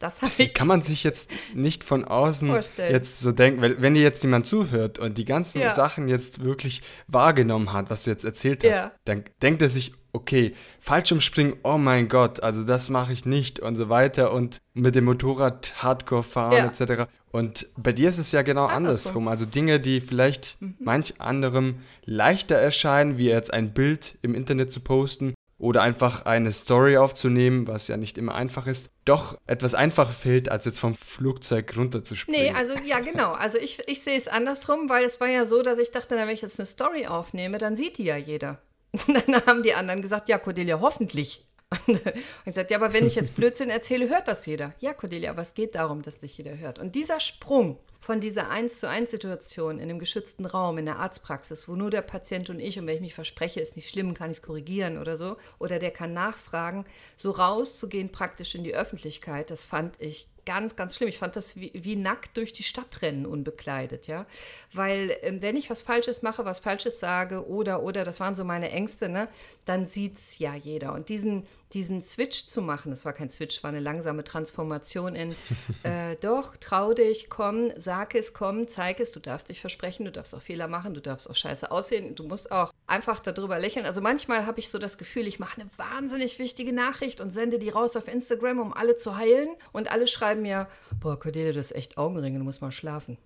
Das 0.00 0.22
habe 0.22 0.32
ich. 0.38 0.54
Kann 0.54 0.66
man 0.66 0.80
sich 0.80 1.04
jetzt 1.04 1.30
nicht 1.54 1.84
von 1.84 2.06
außen 2.06 2.48
vorstellen. 2.48 2.90
jetzt 2.90 3.20
so 3.20 3.32
denken, 3.32 3.60
weil 3.60 3.82
wenn 3.82 3.92
dir 3.92 4.02
jetzt 4.02 4.22
jemand 4.22 4.46
zuhört 4.46 4.98
und 4.98 5.18
die 5.18 5.26
ganzen 5.26 5.60
ja. 5.60 5.74
Sachen 5.74 6.08
jetzt 6.08 6.42
wirklich 6.42 6.80
wahrgenommen 7.06 7.74
hat, 7.74 7.90
was 7.90 8.04
du 8.04 8.10
jetzt 8.10 8.24
erzählt 8.24 8.64
hast, 8.64 8.76
ja. 8.76 8.92
dann 9.04 9.24
denkt 9.42 9.60
er 9.60 9.68
sich, 9.68 9.92
okay, 10.12 10.54
Fallschirmspringen, 10.80 11.56
oh 11.62 11.78
mein 11.78 12.08
Gott, 12.08 12.42
also 12.42 12.64
das 12.64 12.90
mache 12.90 13.12
ich 13.12 13.24
nicht 13.24 13.60
und 13.60 13.76
so 13.76 13.88
weiter 13.88 14.32
und 14.32 14.60
mit 14.74 14.94
dem 14.94 15.04
Motorrad 15.04 15.82
Hardcore 15.82 16.22
fahren 16.22 16.52
ja. 16.52 16.66
etc. 16.66 17.10
Und 17.30 17.68
bei 17.76 17.92
dir 17.92 18.08
ist 18.08 18.18
es 18.18 18.32
ja 18.32 18.42
genau 18.42 18.66
andersrum. 18.66 19.28
Also 19.28 19.44
Dinge, 19.44 19.78
die 19.78 20.00
vielleicht 20.00 20.60
mhm. 20.60 20.74
manch 20.80 21.20
anderem 21.20 21.76
leichter 22.04 22.56
erscheinen, 22.56 23.18
wie 23.18 23.28
jetzt 23.28 23.52
ein 23.52 23.72
Bild 23.72 24.18
im 24.22 24.34
Internet 24.34 24.72
zu 24.72 24.80
posten 24.80 25.34
oder 25.60 25.82
einfach 25.82 26.24
eine 26.24 26.50
Story 26.52 26.96
aufzunehmen, 26.96 27.68
was 27.68 27.86
ja 27.86 27.98
nicht 27.98 28.16
immer 28.16 28.34
einfach 28.34 28.66
ist, 28.66 28.90
doch 29.04 29.38
etwas 29.46 29.74
einfacher 29.74 30.10
fällt, 30.10 30.50
als 30.50 30.64
jetzt 30.64 30.80
vom 30.80 30.94
Flugzeug 30.94 31.76
runterzuspringen. 31.76 32.40
Nee, 32.40 32.52
also 32.52 32.72
ja, 32.86 33.00
genau. 33.00 33.32
Also 33.32 33.58
ich, 33.58 33.78
ich 33.86 34.00
sehe 34.00 34.16
es 34.16 34.26
andersrum, 34.26 34.88
weil 34.88 35.04
es 35.04 35.20
war 35.20 35.28
ja 35.28 35.44
so, 35.44 35.62
dass 35.62 35.78
ich 35.78 35.90
dachte, 35.90 36.16
wenn 36.16 36.30
ich 36.30 36.40
jetzt 36.40 36.58
eine 36.58 36.66
Story 36.66 37.06
aufnehme, 37.06 37.58
dann 37.58 37.76
sieht 37.76 37.98
die 37.98 38.04
ja 38.04 38.16
jeder. 38.16 38.58
Und 39.06 39.28
dann 39.28 39.46
haben 39.46 39.62
die 39.62 39.74
anderen 39.74 40.02
gesagt, 40.02 40.28
ja, 40.28 40.38
Cordelia, 40.38 40.80
hoffentlich. 40.80 41.46
Und 41.86 42.00
ich 42.04 42.44
gesagt, 42.44 42.70
ja, 42.70 42.78
aber 42.78 42.92
wenn 42.92 43.06
ich 43.06 43.14
jetzt 43.14 43.36
Blödsinn 43.36 43.70
erzähle, 43.70 44.08
hört 44.08 44.26
das 44.26 44.44
jeder. 44.46 44.74
Ja, 44.80 44.92
Cordelia, 44.92 45.30
aber 45.30 45.42
es 45.42 45.54
geht 45.54 45.76
darum, 45.76 46.02
dass 46.02 46.18
dich 46.18 46.36
jeder 46.36 46.58
hört. 46.58 46.80
Und 46.80 46.96
dieser 46.96 47.20
Sprung 47.20 47.78
von 48.00 48.18
dieser 48.18 48.50
1 48.50 48.80
zu 48.80 48.88
1 48.88 49.10
Situation 49.10 49.78
in 49.78 49.88
einem 49.88 49.98
geschützten 49.98 50.46
Raum, 50.46 50.78
in 50.78 50.86
der 50.86 50.98
Arztpraxis, 50.98 51.68
wo 51.68 51.76
nur 51.76 51.90
der 51.90 52.00
Patient 52.00 52.50
und 52.50 52.58
ich, 52.58 52.78
und 52.78 52.86
wenn 52.86 52.96
ich 52.96 53.02
mich 53.02 53.14
verspreche, 53.14 53.60
ist 53.60 53.76
nicht 53.76 53.90
schlimm, 53.90 54.14
kann 54.14 54.30
ich 54.30 54.38
es 54.38 54.42
korrigieren 54.42 54.98
oder 54.98 55.16
so, 55.16 55.36
oder 55.58 55.78
der 55.78 55.90
kann 55.90 56.14
nachfragen, 56.14 56.86
so 57.14 57.30
rauszugehen 57.30 58.10
praktisch 58.10 58.54
in 58.54 58.64
die 58.64 58.74
Öffentlichkeit, 58.74 59.50
das 59.50 59.64
fand 59.64 60.00
ich 60.00 60.28
ganz, 60.44 60.76
ganz 60.76 60.96
schlimm. 60.96 61.08
Ich 61.08 61.18
fand 61.18 61.36
das 61.36 61.56
wie, 61.56 61.72
wie 61.74 61.96
nackt 61.96 62.36
durch 62.36 62.52
die 62.52 62.62
Stadt 62.62 63.02
rennen, 63.02 63.26
unbekleidet, 63.26 64.06
ja. 64.06 64.26
Weil, 64.72 65.16
ähm, 65.22 65.42
wenn 65.42 65.56
ich 65.56 65.70
was 65.70 65.82
Falsches 65.82 66.22
mache, 66.22 66.44
was 66.44 66.60
Falsches 66.60 67.00
sage 67.00 67.46
oder, 67.48 67.82
oder, 67.82 68.04
das 68.04 68.20
waren 68.20 68.36
so 68.36 68.44
meine 68.44 68.70
Ängste, 68.70 69.08
ne, 69.08 69.28
dann 69.64 69.86
sieht 69.86 70.18
es 70.18 70.38
ja 70.38 70.54
jeder. 70.54 70.92
Und 70.92 71.08
diesen, 71.08 71.46
diesen 71.72 72.02
Switch 72.02 72.46
zu 72.46 72.62
machen, 72.62 72.90
das 72.90 73.04
war 73.04 73.12
kein 73.12 73.30
Switch, 73.30 73.62
war 73.62 73.68
eine 73.68 73.80
langsame 73.80 74.24
Transformation 74.24 75.14
in, 75.14 75.34
äh, 75.82 76.16
doch, 76.20 76.56
trau 76.56 76.92
dich, 76.92 77.30
komm, 77.30 77.70
sag 77.76 78.14
es, 78.14 78.32
komm, 78.32 78.68
zeig 78.68 79.00
es, 79.00 79.12
du 79.12 79.20
darfst 79.20 79.48
dich 79.48 79.60
versprechen, 79.60 80.04
du 80.04 80.12
darfst 80.12 80.34
auch 80.34 80.42
Fehler 80.42 80.68
machen, 80.68 80.94
du 80.94 81.00
darfst 81.00 81.30
auch 81.30 81.36
scheiße 81.36 81.70
aussehen, 81.70 82.14
du 82.14 82.24
musst 82.24 82.50
auch 82.50 82.72
einfach 82.86 83.20
darüber 83.20 83.58
lächeln. 83.58 83.86
Also 83.86 84.00
manchmal 84.00 84.46
habe 84.46 84.58
ich 84.58 84.68
so 84.68 84.78
das 84.78 84.98
Gefühl, 84.98 85.26
ich 85.26 85.38
mache 85.38 85.60
eine 85.60 85.70
wahnsinnig 85.76 86.38
wichtige 86.38 86.72
Nachricht 86.72 87.20
und 87.20 87.30
sende 87.30 87.58
die 87.58 87.68
raus 87.70 87.96
auf 87.96 88.08
Instagram, 88.08 88.58
um 88.58 88.72
alle 88.72 88.96
zu 88.96 89.16
heilen 89.16 89.48
und 89.72 89.90
alle 89.90 90.08
schreiben 90.08 90.42
mir, 90.42 90.68
boah, 90.98 91.18
Cordelia, 91.18 91.52
das 91.52 91.70
ist 91.70 91.76
echt 91.76 91.98
Augenringe, 91.98 92.38
du 92.38 92.44
musst 92.44 92.60
mal 92.60 92.72
schlafen. 92.72 93.16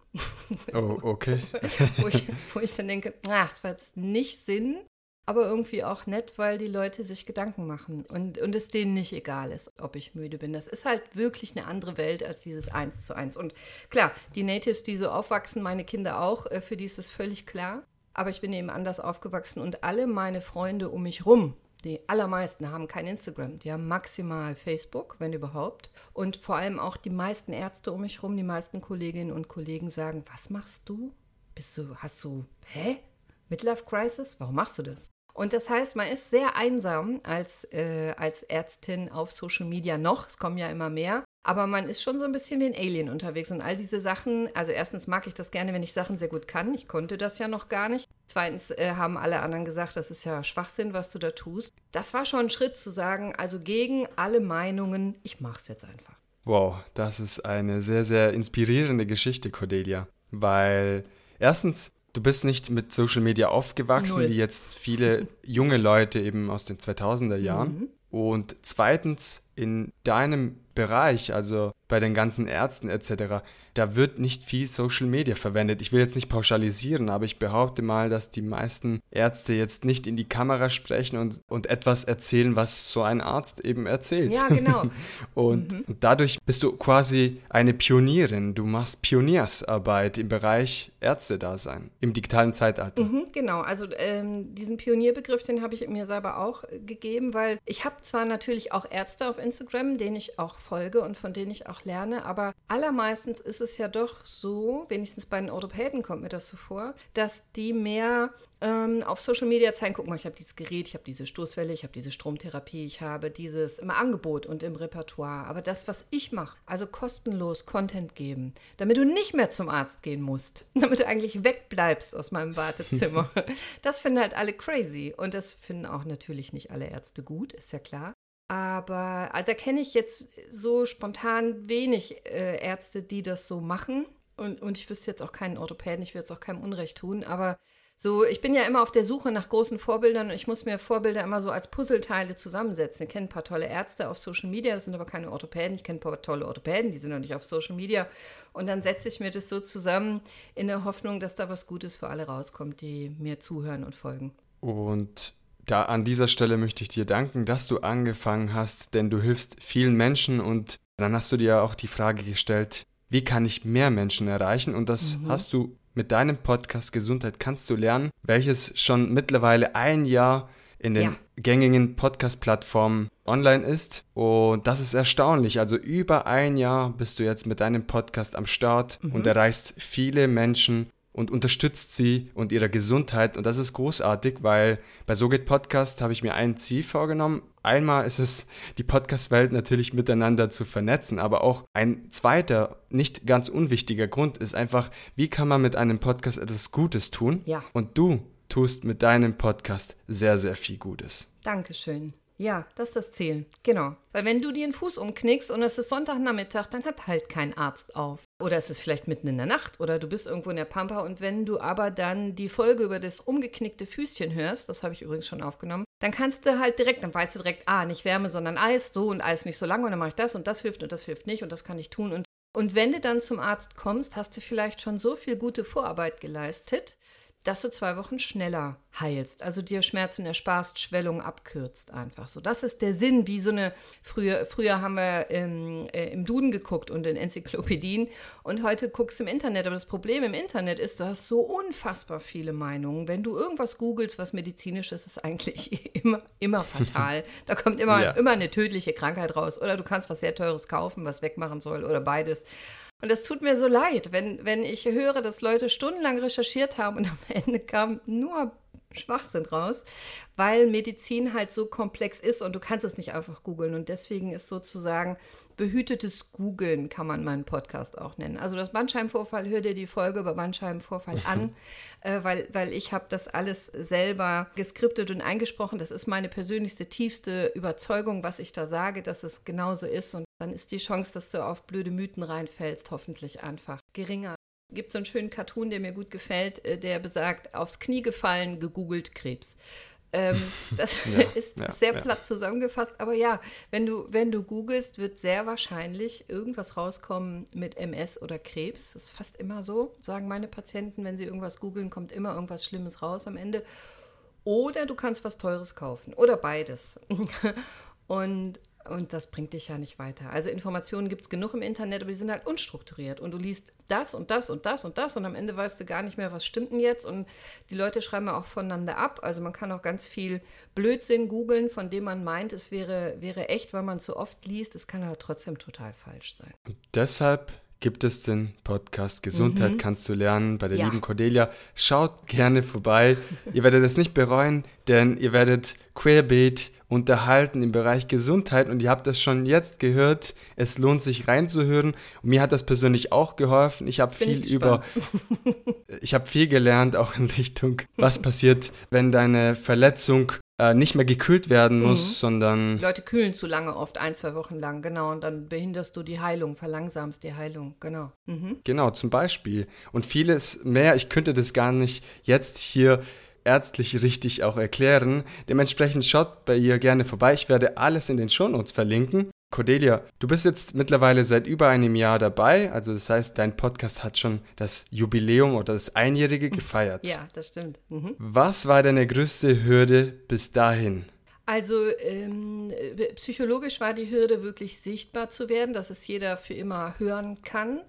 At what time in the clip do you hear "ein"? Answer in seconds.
42.25-42.33, 42.67-42.75, 52.41-52.51, 83.03-83.21, 143.27-143.29, 145.99-146.01, 169.75-170.05, 176.27-176.57, 186.35-186.57, 191.73-192.11, 353.99-354.15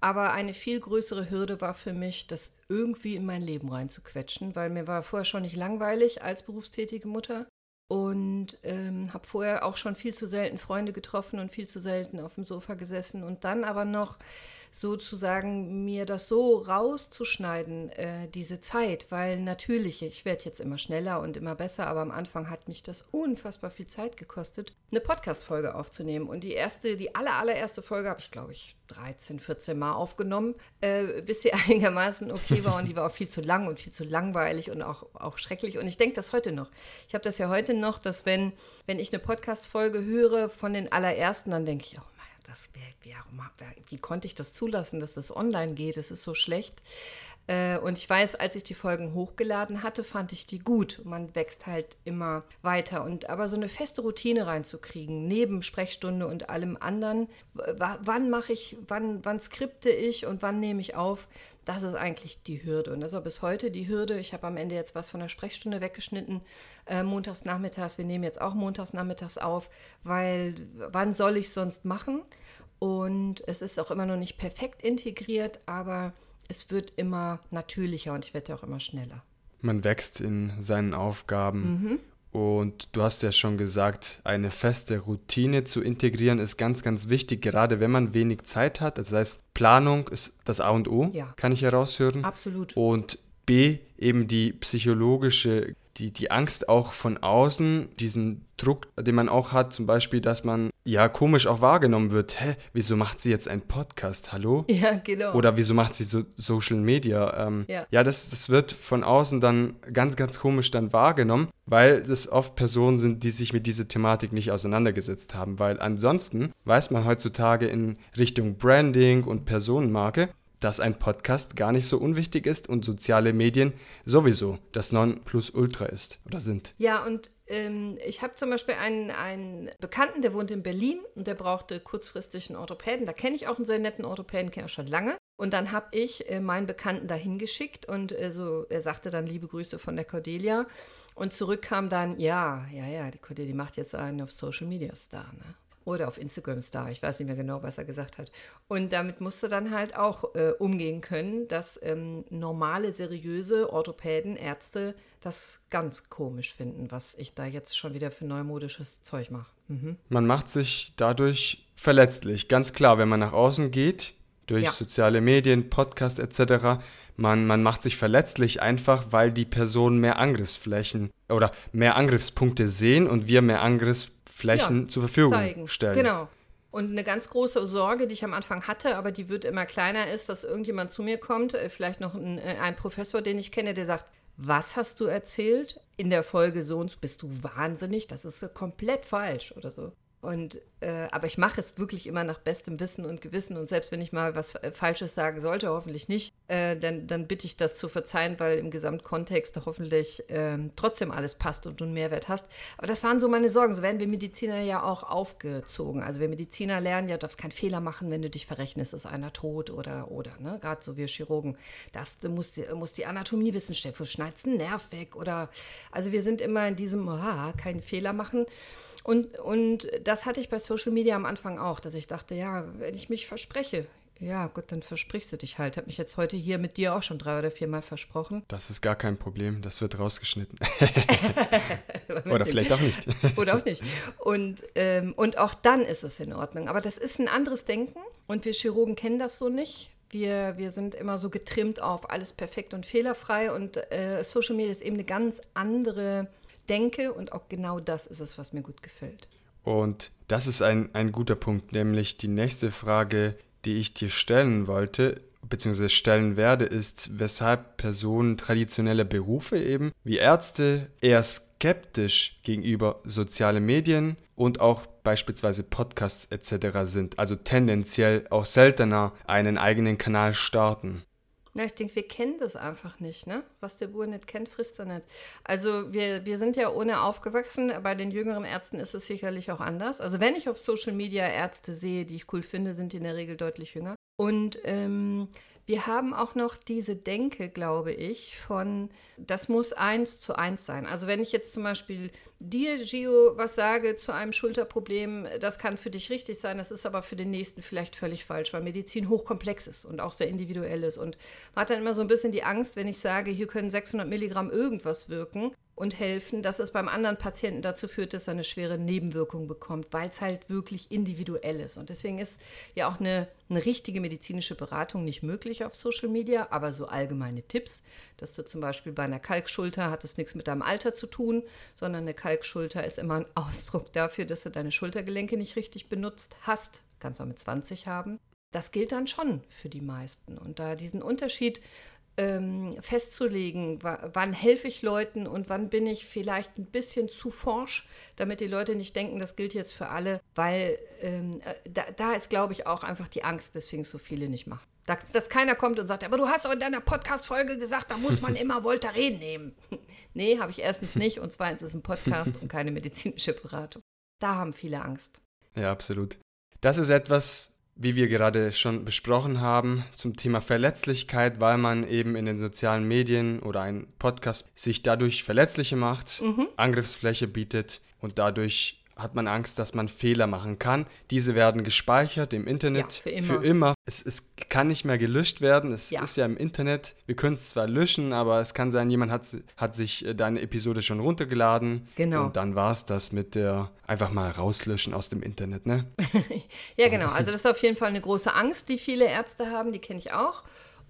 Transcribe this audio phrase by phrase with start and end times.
[0.00, 4.70] Aber eine viel größere Hürde war für mich, das irgendwie in mein Leben reinzuquetschen, weil
[4.70, 7.46] mir war vorher schon nicht langweilig als berufstätige Mutter.
[7.88, 12.18] und ähm, habe vorher auch schon viel zu selten Freunde getroffen und viel zu selten
[12.20, 14.18] auf dem Sofa gesessen und dann aber noch
[14.74, 21.20] sozusagen mir das so rauszuschneiden, äh, diese Zeit, weil natürlich, ich werde jetzt immer schneller
[21.20, 25.76] und immer besser, aber am Anfang hat mich das unfassbar viel Zeit gekostet, eine Podcast-Folge
[25.76, 26.28] aufzunehmen.
[26.28, 30.56] Und die erste, die aller, allererste Folge habe ich, glaube ich, 13, 14 Mal aufgenommen,
[30.80, 33.92] äh, bis sie einigermaßen okay war und die war auch viel zu lang und viel
[33.92, 35.78] zu langweilig und auch, auch schrecklich.
[35.78, 36.68] Und ich denke das heute noch.
[37.06, 38.52] Ich habe das ja heute noch, dass wenn,
[38.86, 42.13] wenn ich eine Podcast-Folge höre von den allerersten, dann denke ich, oh
[42.54, 42.68] das,
[43.02, 43.14] wie,
[43.88, 45.96] wie konnte ich das zulassen, dass das online geht?
[45.96, 46.82] Es ist so schlecht.
[47.46, 51.00] Äh, und ich weiß, als ich die Folgen hochgeladen hatte, fand ich die gut.
[51.04, 53.04] Man wächst halt immer weiter.
[53.04, 58.76] Und aber so eine feste Routine reinzukriegen, neben Sprechstunde und allem anderen, wann mache ich,
[58.86, 61.28] wann, wann skripte ich und wann nehme ich auf,
[61.64, 62.92] das ist eigentlich die Hürde.
[62.92, 64.18] Und das ist auch bis heute die Hürde.
[64.18, 66.40] Ich habe am Ende jetzt was von der Sprechstunde weggeschnitten,
[66.86, 67.98] äh, montags nachmittags.
[67.98, 69.70] Wir nehmen jetzt auch montags nachmittags auf,
[70.02, 72.22] weil wann soll ich sonst machen?
[72.78, 76.12] Und es ist auch immer noch nicht perfekt integriert, aber
[76.48, 79.22] es wird immer natürlicher und ich werde auch immer schneller.
[79.60, 81.60] Man wächst in seinen Aufgaben.
[81.60, 82.00] Mhm.
[82.34, 87.42] Und du hast ja schon gesagt, eine feste Routine zu integrieren ist ganz, ganz wichtig,
[87.42, 88.98] gerade wenn man wenig Zeit hat.
[88.98, 91.32] Das heißt, Planung ist das A und O, ja.
[91.36, 92.24] kann ich heraushören.
[92.24, 92.76] Absolut.
[92.76, 99.28] Und B, eben die psychologische die, die Angst auch von außen, diesen Druck, den man
[99.28, 102.40] auch hat, zum Beispiel, dass man ja komisch auch wahrgenommen wird.
[102.40, 104.32] Hä, wieso macht sie jetzt einen Podcast?
[104.32, 104.64] Hallo?
[104.68, 105.34] Ja, genau.
[105.34, 107.46] Oder wieso macht sie so Social Media?
[107.46, 112.02] Ähm, ja, ja das, das wird von außen dann ganz, ganz komisch dann wahrgenommen, weil
[112.02, 115.58] das oft Personen sind, die sich mit dieser Thematik nicht auseinandergesetzt haben.
[115.58, 120.28] Weil ansonsten weiß man heutzutage in Richtung Branding und Personenmarke,
[120.64, 123.74] dass ein Podcast gar nicht so unwichtig ist und soziale Medien
[124.06, 126.74] sowieso das Nonplusultra ist oder sind.
[126.78, 131.26] Ja, und ähm, ich habe zum Beispiel einen, einen Bekannten, der wohnt in Berlin und
[131.26, 133.04] der brauchte kurzfristig einen Orthopäden.
[133.04, 135.18] Da kenne ich auch einen sehr netten Orthopäden, kenne ich schon lange.
[135.36, 139.26] Und dann habe ich äh, meinen Bekannten dahin geschickt und äh, so, er sagte dann
[139.26, 140.66] liebe Grüße von der Cordelia.
[141.14, 144.94] Und zurück kam dann, ja, ja, ja, die Cordelia macht jetzt einen auf Social Media
[144.94, 145.30] Star.
[145.34, 145.44] Ne?
[145.84, 146.90] Oder auf Instagram Star.
[146.90, 148.32] Ich weiß nicht mehr genau, was er gesagt hat.
[148.68, 154.94] Und damit musste dann halt auch äh, umgehen können, dass ähm, normale, seriöse Orthopäden, Ärzte
[155.20, 159.50] das ganz komisch finden, was ich da jetzt schon wieder für neumodisches Zeug mache.
[159.68, 159.96] Mhm.
[160.08, 164.14] Man macht sich dadurch verletzlich, ganz klar, wenn man nach außen geht,
[164.46, 164.70] durch ja.
[164.70, 166.80] soziale Medien, Podcast etc.
[167.16, 173.06] Man, man macht sich verletzlich einfach, weil die Personen mehr Angriffsflächen oder mehr Angriffspunkte sehen
[173.06, 175.68] und wir mehr Angriffs Flächen ja, zur Verfügung zeigen.
[175.68, 175.94] stellen.
[175.94, 176.28] Genau.
[176.72, 180.10] Und eine ganz große Sorge, die ich am Anfang hatte, aber die wird immer kleiner,
[180.10, 183.52] ist, dass irgendjemand zu mir kommt, äh, vielleicht noch ein, äh, ein Professor, den ich
[183.52, 185.80] kenne, der sagt, was hast du erzählt?
[185.96, 189.92] In der Folge so und so bist du wahnsinnig, das ist komplett falsch oder so.
[190.24, 193.58] Und, äh, aber ich mache es wirklich immer nach bestem Wissen und Gewissen.
[193.58, 197.26] Und selbst wenn ich mal was äh, Falsches sagen sollte, hoffentlich nicht, äh, dann, dann
[197.26, 201.84] bitte ich das zu verzeihen, weil im Gesamtkontext hoffentlich äh, trotzdem alles passt und du
[201.84, 202.46] einen Mehrwert hast.
[202.78, 203.74] Aber das waren so meine Sorgen.
[203.74, 206.02] So werden wir Mediziner ja auch aufgezogen.
[206.02, 209.04] Also wir Mediziner lernen ja, du darfst keinen Fehler machen, wenn du dich verrechnest, ist
[209.04, 210.58] einer tot oder, oder, ne?
[210.58, 211.58] Gerade so wir Chirurgen.
[211.92, 215.50] Das, du musst, musst die Anatomie wissen, Stefan, schneidest einen Nerv weg oder,
[215.92, 218.46] also wir sind immer in diesem, ah, keinen Fehler machen.
[219.04, 222.64] Und, und das hatte ich bei Social Media am Anfang auch, dass ich dachte, ja,
[222.78, 223.86] wenn ich mich verspreche,
[224.18, 225.76] ja, gut, dann versprichst du dich halt.
[225.76, 228.44] Habe mich jetzt heute hier mit dir auch schon drei oder viermal versprochen.
[228.48, 229.60] Das ist gar kein Problem.
[229.60, 230.58] Das wird rausgeschnitten.
[232.30, 233.06] oder vielleicht auch nicht.
[233.36, 233.82] oder auch nicht.
[234.18, 236.68] Und, ähm, und auch dann ist es in Ordnung.
[236.68, 239.90] Aber das ist ein anderes Denken und wir Chirurgen kennen das so nicht.
[240.10, 244.70] Wir, wir sind immer so getrimmt auf alles perfekt und fehlerfrei und äh, Social Media
[244.70, 246.28] ist eben eine ganz andere
[246.66, 249.28] denke und auch genau das ist es, was mir gut gefällt.
[249.62, 254.66] Und das ist ein, ein guter Punkt, nämlich die nächste Frage, die ich dir stellen
[254.66, 263.00] wollte, beziehungsweise stellen werde, ist, weshalb Personen traditioneller Berufe eben wie Ärzte eher skeptisch gegenüber
[263.04, 266.78] sozialen Medien und auch beispielsweise Podcasts etc.
[266.82, 271.02] sind, also tendenziell auch seltener einen eigenen Kanal starten.
[271.56, 273.44] Ja, ich denke, wir kennen das einfach nicht, ne?
[273.60, 275.02] Was der Bur nicht kennt, frisst er nicht.
[275.44, 277.72] Also wir, wir sind ja ohne aufgewachsen.
[277.84, 280.00] Bei den jüngeren Ärzten ist es sicherlich auch anders.
[280.00, 283.04] Also wenn ich auf Social Media Ärzte sehe, die ich cool finde, sind die in
[283.04, 283.94] der Regel deutlich jünger.
[284.16, 285.28] Und ähm,
[285.66, 290.84] wir haben auch noch diese Denke, glaube ich, von, das muss eins zu eins sein.
[290.84, 295.78] Also wenn ich jetzt zum Beispiel dir, Gio, was sage zu einem Schulterproblem, das kann
[295.78, 299.08] für dich richtig sein, das ist aber für den nächsten vielleicht völlig falsch, weil Medizin
[299.08, 300.98] hochkomplex ist und auch sehr individuell ist.
[300.98, 301.16] Und
[301.54, 304.06] man hat dann immer so ein bisschen die Angst, wenn ich sage, hier können 600
[304.06, 308.44] Milligramm irgendwas wirken, und helfen, dass es beim anderen Patienten dazu führt, dass er eine
[308.44, 311.76] schwere Nebenwirkung bekommt, weil es halt wirklich individuell ist.
[311.76, 312.38] Und deswegen ist
[312.74, 317.42] ja auch eine, eine richtige medizinische Beratung nicht möglich auf Social Media, aber so allgemeine
[317.42, 317.82] Tipps,
[318.16, 321.42] dass du zum Beispiel bei einer Kalkschulter hat es nichts mit deinem Alter zu tun,
[321.74, 326.36] sondern eine Kalkschulter ist immer ein Ausdruck dafür, dass du deine Schultergelenke nicht richtig benutzt
[326.42, 326.82] hast.
[327.00, 328.20] Kannst auch mit 20 haben.
[328.54, 330.38] Das gilt dann schon für die meisten.
[330.38, 331.60] Und da diesen Unterschied
[332.16, 337.88] ähm, festzulegen, wann helfe ich Leuten und wann bin ich vielleicht ein bisschen zu forsch,
[338.16, 342.12] damit die Leute nicht denken, das gilt jetzt für alle, weil ähm, äh, da, da,
[342.12, 344.66] ist, glaube ich, auch einfach die Angst, deswegen so viele nicht machen.
[344.86, 347.96] Dass, dass keiner kommt und sagt, aber du hast doch in deiner Podcast-Folge gesagt, da
[347.96, 349.56] muss man immer Voltaren nehmen.
[350.14, 353.82] nee, habe ich erstens nicht und zweitens ist ein Podcast und keine medizinische Beratung.
[354.20, 355.20] Da haben viele Angst.
[355.56, 356.18] Ja, absolut.
[356.60, 362.14] Das ist etwas, wie wir gerade schon besprochen haben, zum Thema Verletzlichkeit, weil man eben
[362.14, 366.48] in den sozialen Medien oder ein Podcast sich dadurch verletzlicher macht, mhm.
[366.56, 370.86] Angriffsfläche bietet und dadurch hat man Angst, dass man Fehler machen kann.
[371.10, 373.26] Diese werden gespeichert im Internet ja, für immer.
[373.26, 373.74] Für immer.
[373.86, 375.72] Es, es, kann nicht mehr gelöscht werden.
[375.72, 376.02] Es ja.
[376.02, 376.94] ist ja im Internet.
[377.06, 379.26] Wir können es zwar löschen, aber es kann sein, jemand hat,
[379.56, 381.88] hat sich äh, deine Episode schon runtergeladen.
[381.96, 382.26] Genau.
[382.26, 385.86] Und dann war es das mit der einfach mal rauslöschen aus dem Internet, ne?
[386.76, 387.08] ja, genau.
[387.08, 389.72] Also das ist auf jeden Fall eine große Angst, die viele Ärzte haben.
[389.72, 390.44] Die kenne ich auch.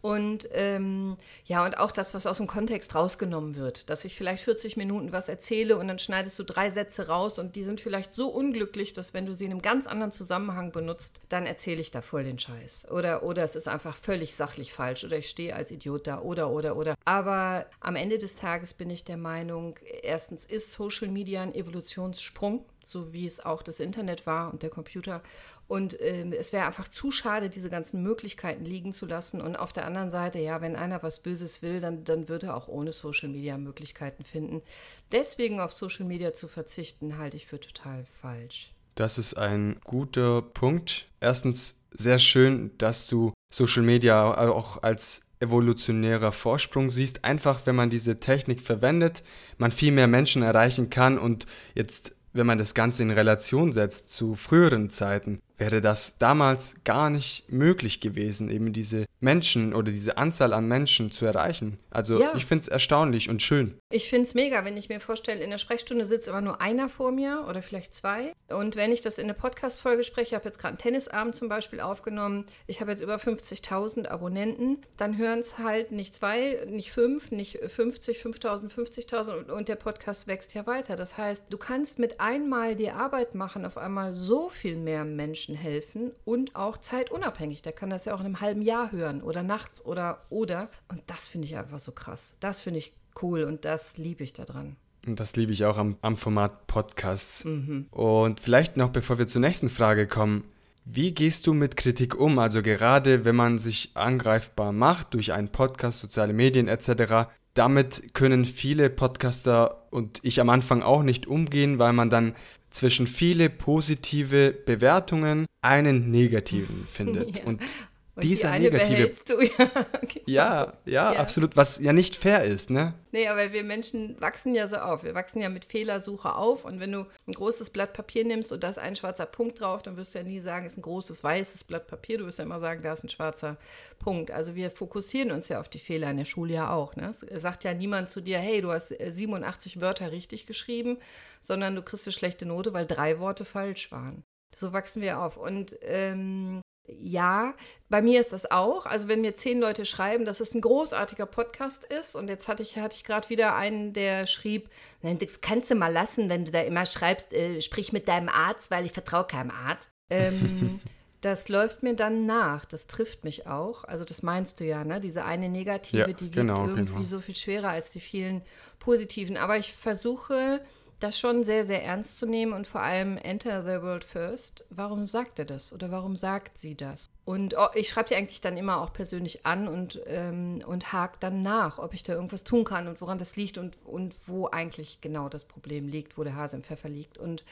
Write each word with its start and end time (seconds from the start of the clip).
Und 0.05 0.51
ähm, 0.53 1.17
ja, 1.47 1.65
und 1.65 1.79
auch 1.79 1.91
das, 1.91 2.13
was 2.13 2.27
aus 2.27 2.37
dem 2.37 2.47
Kontext 2.47 2.95
rausgenommen 2.95 3.57
wird. 3.57 3.89
Dass 3.89 4.05
ich 4.05 4.15
vielleicht 4.15 4.45
40 4.45 4.77
Minuten 4.77 5.15
was 5.15 5.31
erzähle 5.31 5.79
und 5.79 5.89
dann 5.89 5.99
schneidest 5.99 6.39
du 6.39 6.43
drei 6.43 6.69
Sätze 6.69 7.09
raus 7.09 7.39
und 7.39 7.57
die 7.57 7.65
sind 7.65 7.81
vielleicht 7.81 8.15
so 8.15 8.29
unglücklich, 8.29 8.93
dass 8.93 9.15
wenn 9.15 9.25
du 9.25 9.35
sie 9.35 9.47
in 9.47 9.53
einem 9.53 9.63
ganz 9.63 9.87
anderen 9.87 10.13
Zusammenhang 10.13 10.73
benutzt, 10.73 11.23
dann 11.31 11.47
erzähle 11.47 11.81
ich 11.81 11.91
da 11.91 12.03
voll 12.03 12.25
den 12.25 12.39
Scheiß. 12.39 12.91
Oder, 12.91 13.23
oder 13.23 13.45
es 13.45 13.57
ist 13.57 13.67
einfach 13.67 13.97
völlig 13.97 14.37
sachlich 14.37 14.75
falsch 14.75 15.05
oder 15.05 15.17
ich 15.17 15.31
stehe 15.31 15.57
als 15.57 15.71
Idiot 15.71 16.07
da 16.07 16.21
oder, 16.21 16.51
oder, 16.51 16.77
oder. 16.77 16.97
Aber 17.07 17.65
am 17.81 17.97
Ende 17.97 18.19
des 18.19 18.35
Tages 18.35 18.75
bin 18.75 18.91
ich 18.91 19.05
der 19.05 19.17
Meinung, 19.17 19.79
erstens 20.03 20.45
ist 20.45 20.73
Social 20.73 21.09
Media 21.09 21.43
ein 21.43 21.55
Evolutionssprung 21.55 22.67
so 22.87 23.13
wie 23.13 23.27
es 23.27 23.45
auch 23.45 23.63
das 23.63 23.81
Internet 23.81 24.27
war 24.27 24.53
und 24.53 24.63
der 24.63 24.71
Computer. 24.71 25.23
Und 25.67 25.97
ähm, 26.01 26.33
es 26.33 26.53
wäre 26.53 26.67
einfach 26.67 26.89
zu 26.89 27.11
schade, 27.11 27.49
diese 27.49 27.71
ganzen 27.71 28.03
Möglichkeiten 28.03 28.65
liegen 28.65 28.93
zu 28.93 29.07
lassen. 29.07 29.41
Und 29.41 29.57
auf 29.57 29.73
der 29.73 29.87
anderen 29.87 30.11
Seite, 30.11 30.39
ja, 30.39 30.61
wenn 30.61 30.77
einer 30.77 31.03
was 31.03 31.21
Böses 31.21 31.63
will, 31.63 31.81
dann, 31.81 32.05
dann 32.05 32.29
wird 32.29 32.43
er 32.43 32.57
auch 32.57 32.69
ohne 32.69 32.93
Social 32.93 33.29
Media 33.29 33.57
Möglichkeiten 33.57 34.25
finden. 34.25 34.63
Deswegen 35.11 35.61
auf 35.61 35.73
Social 35.73 36.05
Media 36.05 36.35
zu 36.35 36.49
verzichten, 36.49 37.19
halte 37.19 37.37
ich 37.37 37.47
für 37.47 37.61
total 37.61 38.05
falsch. 38.21 38.73
Das 38.95 39.19
ist 39.19 39.35
ein 39.35 39.77
guter 39.85 40.43
Punkt. 40.43 41.09
Erstens 41.21 41.81
sehr 41.91 42.19
schön, 42.19 42.71
dass 42.79 43.07
du 43.09 43.33
Social 43.51 43.83
Media 43.83 44.37
auch 44.37 44.83
als 44.83 45.23
evolutionärer 45.41 46.33
Vorsprung 46.33 46.91
siehst. 46.91 47.25
Einfach, 47.25 47.67
wenn 47.67 47.75
man 47.75 47.91
diese 47.91 48.21
Technik 48.21 48.61
verwendet, 48.61 49.23
man 49.59 49.73
viel 49.73 49.93
mehr 49.93 50.07
Menschen 50.07 50.43
erreichen 50.43 50.91
kann 50.91 51.19
und 51.19 51.47
jetzt 51.75 52.17
wenn 52.35 52.47
man 52.47 52.59
das 52.59 52.75
Ganze 52.75 53.05
in 53.05 53.11
Relation 53.11 53.73
setzt 53.73 54.11
zu 54.11 54.35
früheren 54.35 54.91
Zeiten, 54.91 55.41
wäre 55.57 55.81
das 55.81 56.19
damals 56.19 56.77
gar 56.85 57.11
nicht 57.11 57.51
möglich 57.51 58.01
gewesen, 58.01 58.51
eben 58.51 58.73
diese 58.73 59.07
Menschen 59.21 59.73
oder 59.73 59.91
diese 59.91 60.19
Anzahl 60.19 60.53
an 60.53 60.67
Menschen 60.67 61.11
zu 61.11 61.25
erreichen. 61.25 61.79
Also 61.91 62.21
ja. 62.21 62.33
ich 62.35 62.45
finde 62.45 62.63
es 62.63 62.69
erstaunlich 62.69 63.31
und 63.31 63.41
schön. 63.41 63.79
Ich 63.91 64.11
finde 64.11 64.27
es 64.27 64.35
mega, 64.35 64.65
wenn 64.65 64.77
ich 64.77 64.89
mir 64.89 65.01
vorstelle, 65.01 65.43
in 65.43 65.51
der 65.51 65.59
Sprechstunde 65.59 66.05
sitzt 66.05 66.29
immer 66.29 66.41
nur 66.41 66.61
einer 66.61 66.89
vor 66.89 67.13
mir 67.13 67.47
oder 67.49 67.63
vielleicht 67.63 67.95
zwei. 67.95 68.33
Und 68.49 68.77
wenn 68.77 68.93
ich 68.93 69.03
das 69.03 69.19
in 69.19 69.29
der 69.29 69.35
Podcast-Folge 69.35 70.05
spreche, 70.05 70.29
ich 70.29 70.35
habe 70.35 70.45
jetzt 70.45 70.59
gerade 70.59 70.73
einen 70.73 70.79
Tennisabend 70.79 71.35
zum 71.37 71.49
Beispiel 71.49 71.81
aufgenommen, 71.81 72.47
ich 72.67 72.81
habe 72.81 72.91
jetzt 72.91 73.01
über 73.01 73.17
50.000 73.17 74.09
Abonnenten, 74.09 74.79
dann 74.97 75.17
hören 75.17 75.39
es 75.39 75.59
halt 75.59 75.93
nicht 75.93 76.15
zwei, 76.15 76.61
nicht 76.67 76.91
fünf, 76.91 77.31
nicht 77.31 77.59
50, 77.59 78.19
5.000, 78.19 78.71
50.000 78.71 79.51
und 79.51 79.69
der 79.69 79.77
Podcast 79.77 80.27
wächst 80.27 80.55
ja 80.55 80.67
weiter. 80.67 80.97
Das 80.97 81.17
heißt, 81.17 81.45
du 81.49 81.57
kannst 81.57 81.99
mit 81.99 82.21
einmal 82.21 82.75
die 82.75 82.91
Arbeit 82.91 83.35
machen, 83.35 83.65
auf 83.65 83.79
einmal 83.79 84.15
so 84.15 84.51
viel 84.51 84.77
mehr 84.77 85.05
Menschen 85.05 85.44
Menschen 85.49 85.55
helfen 85.55 86.13
und 86.25 86.57
auch 86.57 86.79
zeitunabhängig. 86.79 87.63
Der 87.63 87.73
kann 87.73 87.91
das 87.91 88.05
ja 88.07 88.15
auch 88.15 88.21
in 88.21 88.27
einem 88.27 88.41
halben 88.41 88.63
Jahr 88.63 88.93
hören 88.93 89.23
oder 89.23 89.43
nachts 89.43 89.85
oder 89.85 90.25
oder. 90.31 90.69
Und 90.89 91.03
das 91.07 91.29
finde 91.29 91.47
ich 91.47 91.57
einfach 91.57 91.79
so 91.79 91.93
krass. 91.93 92.35
Das 92.41 92.63
finde 92.63 92.79
ich 92.79 92.93
cool 93.21 93.45
und 93.45 93.65
das 93.65 93.97
liebe 93.99 94.25
ich 94.25 94.33
daran. 94.33 94.77
Und 95.07 95.21
das 95.21 95.37
liebe 95.37 95.53
ich 95.53 95.65
auch 95.65 95.77
am, 95.77 95.97
am 96.01 96.17
Format 96.17 96.67
Podcasts. 96.67 97.45
Mhm. 97.45 97.87
Und 97.91 98.41
vielleicht 98.41 98.77
noch, 98.77 98.91
bevor 98.91 99.19
wir 99.19 99.27
zur 99.27 99.43
nächsten 99.43 99.69
Frage 99.69 100.07
kommen, 100.07 100.45
wie 100.87 101.13
gehst 101.13 101.47
du 101.47 101.55
mit 101.55 101.77
Kritik 101.77 102.19
um? 102.19 102.39
Also 102.39 102.63
gerade 102.63 103.25
wenn 103.25 103.37
man 103.37 103.59
sich 103.59 103.91
angreifbar 103.95 104.73
macht 104.73 105.15
durch 105.15 105.33
einen 105.33 105.49
Podcast, 105.49 106.01
soziale 106.01 106.33
Medien 106.33 106.69
etc., 106.69 107.29
damit 107.55 108.15
können 108.15 108.45
viele 108.45 108.91
Podcaster 108.91 109.87
und 109.91 110.19
ich 110.23 110.41
am 110.41 110.51
Anfang 110.51 110.83
auch 110.83 111.05
nicht 111.05 111.29
umgehen, 111.29 111.79
weil 111.79 111.93
man 111.93 112.11
dann 112.11 112.35
zwischen 112.75 113.07
viele 113.07 113.49
positive 113.49 114.53
Bewertungen 114.53 115.47
einen 115.63 116.11
negativen 116.11 116.87
findet. 116.89 117.39
Ja. 117.39 117.45
Und 117.45 117.63
und 118.17 118.23
dieser 118.23 118.53
die 118.53 118.71
negative. 118.71 119.13
Du, 119.27 119.41
ja, 119.59 119.67
genau. 120.01 120.25
ja, 120.27 120.73
ja, 120.85 121.13
ja, 121.13 121.21
absolut, 121.21 121.57
was 121.57 121.81
ja 121.81 121.93
nicht 121.93 122.15
fair 122.15 122.45
ist, 122.45 122.71
ne? 122.71 122.95
Nee, 123.11 123.27
aber 123.27 123.53
wir 123.53 123.65
Menschen 123.65 124.21
wachsen 124.21 124.55
ja 124.55 124.69
so 124.69 124.77
auf. 124.77 125.03
Wir 125.03 125.15
wachsen 125.15 125.41
ja 125.41 125.49
mit 125.49 125.65
Fehlersuche 125.65 126.35
auf. 126.35 126.65
Und 126.65 126.79
wenn 126.79 126.93
du 126.93 127.07
ein 127.27 127.33
großes 127.33 127.71
Blatt 127.71 127.93
Papier 127.93 128.25
nimmst 128.25 128.53
und 128.53 128.63
da 128.63 128.69
ist 128.69 128.79
ein 128.79 128.95
schwarzer 128.95 129.27
Punkt 129.27 129.61
drauf, 129.61 129.83
dann 129.83 129.97
wirst 129.97 130.15
du 130.15 130.19
ja 130.19 130.25
nie 130.25 130.39
sagen, 130.39 130.65
es 130.65 130.73
ist 130.73 130.79
ein 130.79 130.83
großes 130.83 131.25
weißes 131.25 131.65
Blatt 131.65 131.87
Papier. 131.89 132.19
Du 132.19 132.27
wirst 132.27 132.39
ja 132.39 132.45
immer 132.45 132.61
sagen, 132.61 132.83
da 132.83 132.93
ist 132.93 133.05
ein 133.05 133.09
schwarzer 133.09 133.57
Punkt. 133.99 134.31
Also 134.31 134.55
wir 134.55 134.71
fokussieren 134.71 135.33
uns 135.33 135.49
ja 135.49 135.61
auf 135.61 135.69
die 135.69 135.79
Fehler 135.79 136.11
in 136.11 136.17
der 136.17 136.25
Schule 136.25 136.55
ja 136.55 136.73
auch. 136.73 136.95
Ne? 136.95 137.11
Es 137.29 137.43
sagt 137.43 137.65
ja 137.65 137.75
niemand 137.75 138.11
zu 138.11 138.21
dir, 138.21 138.39
hey, 138.39 138.61
du 138.61 138.71
hast 138.71 138.89
87 138.89 139.81
Wörter 139.81 140.13
richtig 140.13 140.47
geschrieben, 140.47 140.99
sondern 141.41 141.75
du 141.75 141.83
kriegst 141.83 142.07
eine 142.07 142.13
schlechte 142.13 142.47
Note, 142.47 142.73
weil 142.73 142.87
drei 142.87 143.19
Worte 143.19 143.45
falsch 143.45 143.91
waren. 143.91 144.25
So 144.57 144.73
wachsen 144.73 145.03
wir 145.03 145.21
auf. 145.21 145.37
Und 145.37 145.77
ähm, 145.83 146.63
ja, 146.87 147.55
bei 147.89 148.03
mir 148.03 148.21
ist 148.21 148.33
das 148.33 148.51
auch. 148.51 148.87
Also 148.87 149.09
wenn 149.09 149.23
mir 149.23 149.37
zehn 149.37 149.59
Leute 149.59 149.87
schreiben, 149.87 150.25
dass 150.25 150.41
es 150.41 150.55
ein 150.55 150.61
großartiger 150.61 151.27
Podcast 151.27 151.85
ist 151.85 152.15
und 152.15 152.29
jetzt 152.29 152.47
hatte 152.49 152.63
ich, 152.63 152.79
hatte 152.79 152.97
ich 152.97 153.05
gerade 153.05 153.29
wieder 153.31 153.55
einen, 153.55 153.93
der 153.93 154.27
schrieb, 154.27 154.69
nein, 155.03 155.19
das 155.19 155.41
kannst 155.41 155.71
du 155.71 155.75
mal 155.75 155.93
lassen, 155.93 156.29
wenn 156.29 156.45
du 156.45 156.53
da 156.53 156.61
immer 156.61 156.87
schreibst, 156.87 157.33
äh, 157.33 157.61
sprich 157.63 157.93
mit 157.93 158.09
deinem 158.09 158.29
Arzt, 158.29 158.71
weil 158.71 158.85
ich 158.85 158.93
vertraue 158.93 159.27
keinem 159.27 159.51
Arzt. 159.51 159.91
Ähm, 160.11 160.81
das 161.23 161.49
läuft 161.49 161.83
mir 161.83 161.95
dann 161.95 162.27
nach. 162.27 162.67
Das 162.67 162.87
trifft 162.87 163.25
mich 163.25 163.47
auch. 163.47 163.85
Also 163.85 164.05
das 164.05 164.23
meinst 164.23 164.61
du 164.61 164.65
ja, 164.65 164.85
ne? 164.85 165.01
Diese 165.01 165.25
eine 165.25 165.49
negative, 165.49 166.11
ja, 166.11 166.13
die 166.13 166.31
genau, 166.31 166.59
wiegt 166.59 166.69
irgendwie 166.69 166.93
genau. 166.95 167.05
so 167.07 167.21
viel 167.21 167.35
schwerer 167.35 167.71
als 167.71 167.91
die 167.91 168.01
vielen 168.01 168.43
positiven. 168.79 169.39
Aber 169.39 169.57
ich 169.57 169.73
versuche 169.73 170.61
das 171.01 171.19
schon 171.19 171.45
sehr, 171.45 171.65
sehr 171.65 171.85
ernst 171.85 172.19
zu 172.19 172.27
nehmen 172.27 172.53
und 172.53 172.67
vor 172.67 172.81
allem 172.81 173.17
Enter 173.17 173.63
the 173.63 173.83
World 173.83 174.05
First. 174.05 174.65
Warum 174.71 175.07
sagt 175.07 175.39
er 175.39 175.45
das 175.45 175.73
oder 175.73 175.91
warum 175.91 176.17
sagt 176.17 176.59
sie 176.59 176.75
das? 176.75 177.11
Und 177.25 177.55
oh, 177.59 177.69
ich 177.75 177.89
schreibe 177.89 178.09
die 178.09 178.17
eigentlich 178.17 178.41
dann 178.41 178.57
immer 178.57 178.81
auch 178.81 178.93
persönlich 178.93 179.45
an 179.45 179.69
und, 179.69 180.01
ähm, 180.07 180.63
und 180.67 180.93
hake 180.93 181.19
dann 181.21 181.41
nach, 181.41 181.79
ob 181.79 181.95
ich 181.95 182.03
da 182.03 182.15
irgendwas 182.15 182.45
tun 182.45 182.65
kann 182.65 182.89
und 182.89 183.01
woran 183.01 183.19
das 183.19 183.37
liegt 183.37 183.59
und, 183.59 183.77
und 183.85 184.15
wo 184.27 184.49
eigentlich 184.49 185.01
genau 185.01 185.29
das 185.29 185.45
Problem 185.45 185.89
liegt, 185.89 186.17
wo 186.17 186.25
der 186.25 186.37
Hase 186.37 186.57
im 186.57 186.63
Pfeffer 186.63 186.89
liegt. 186.89 187.19
Und 187.19 187.45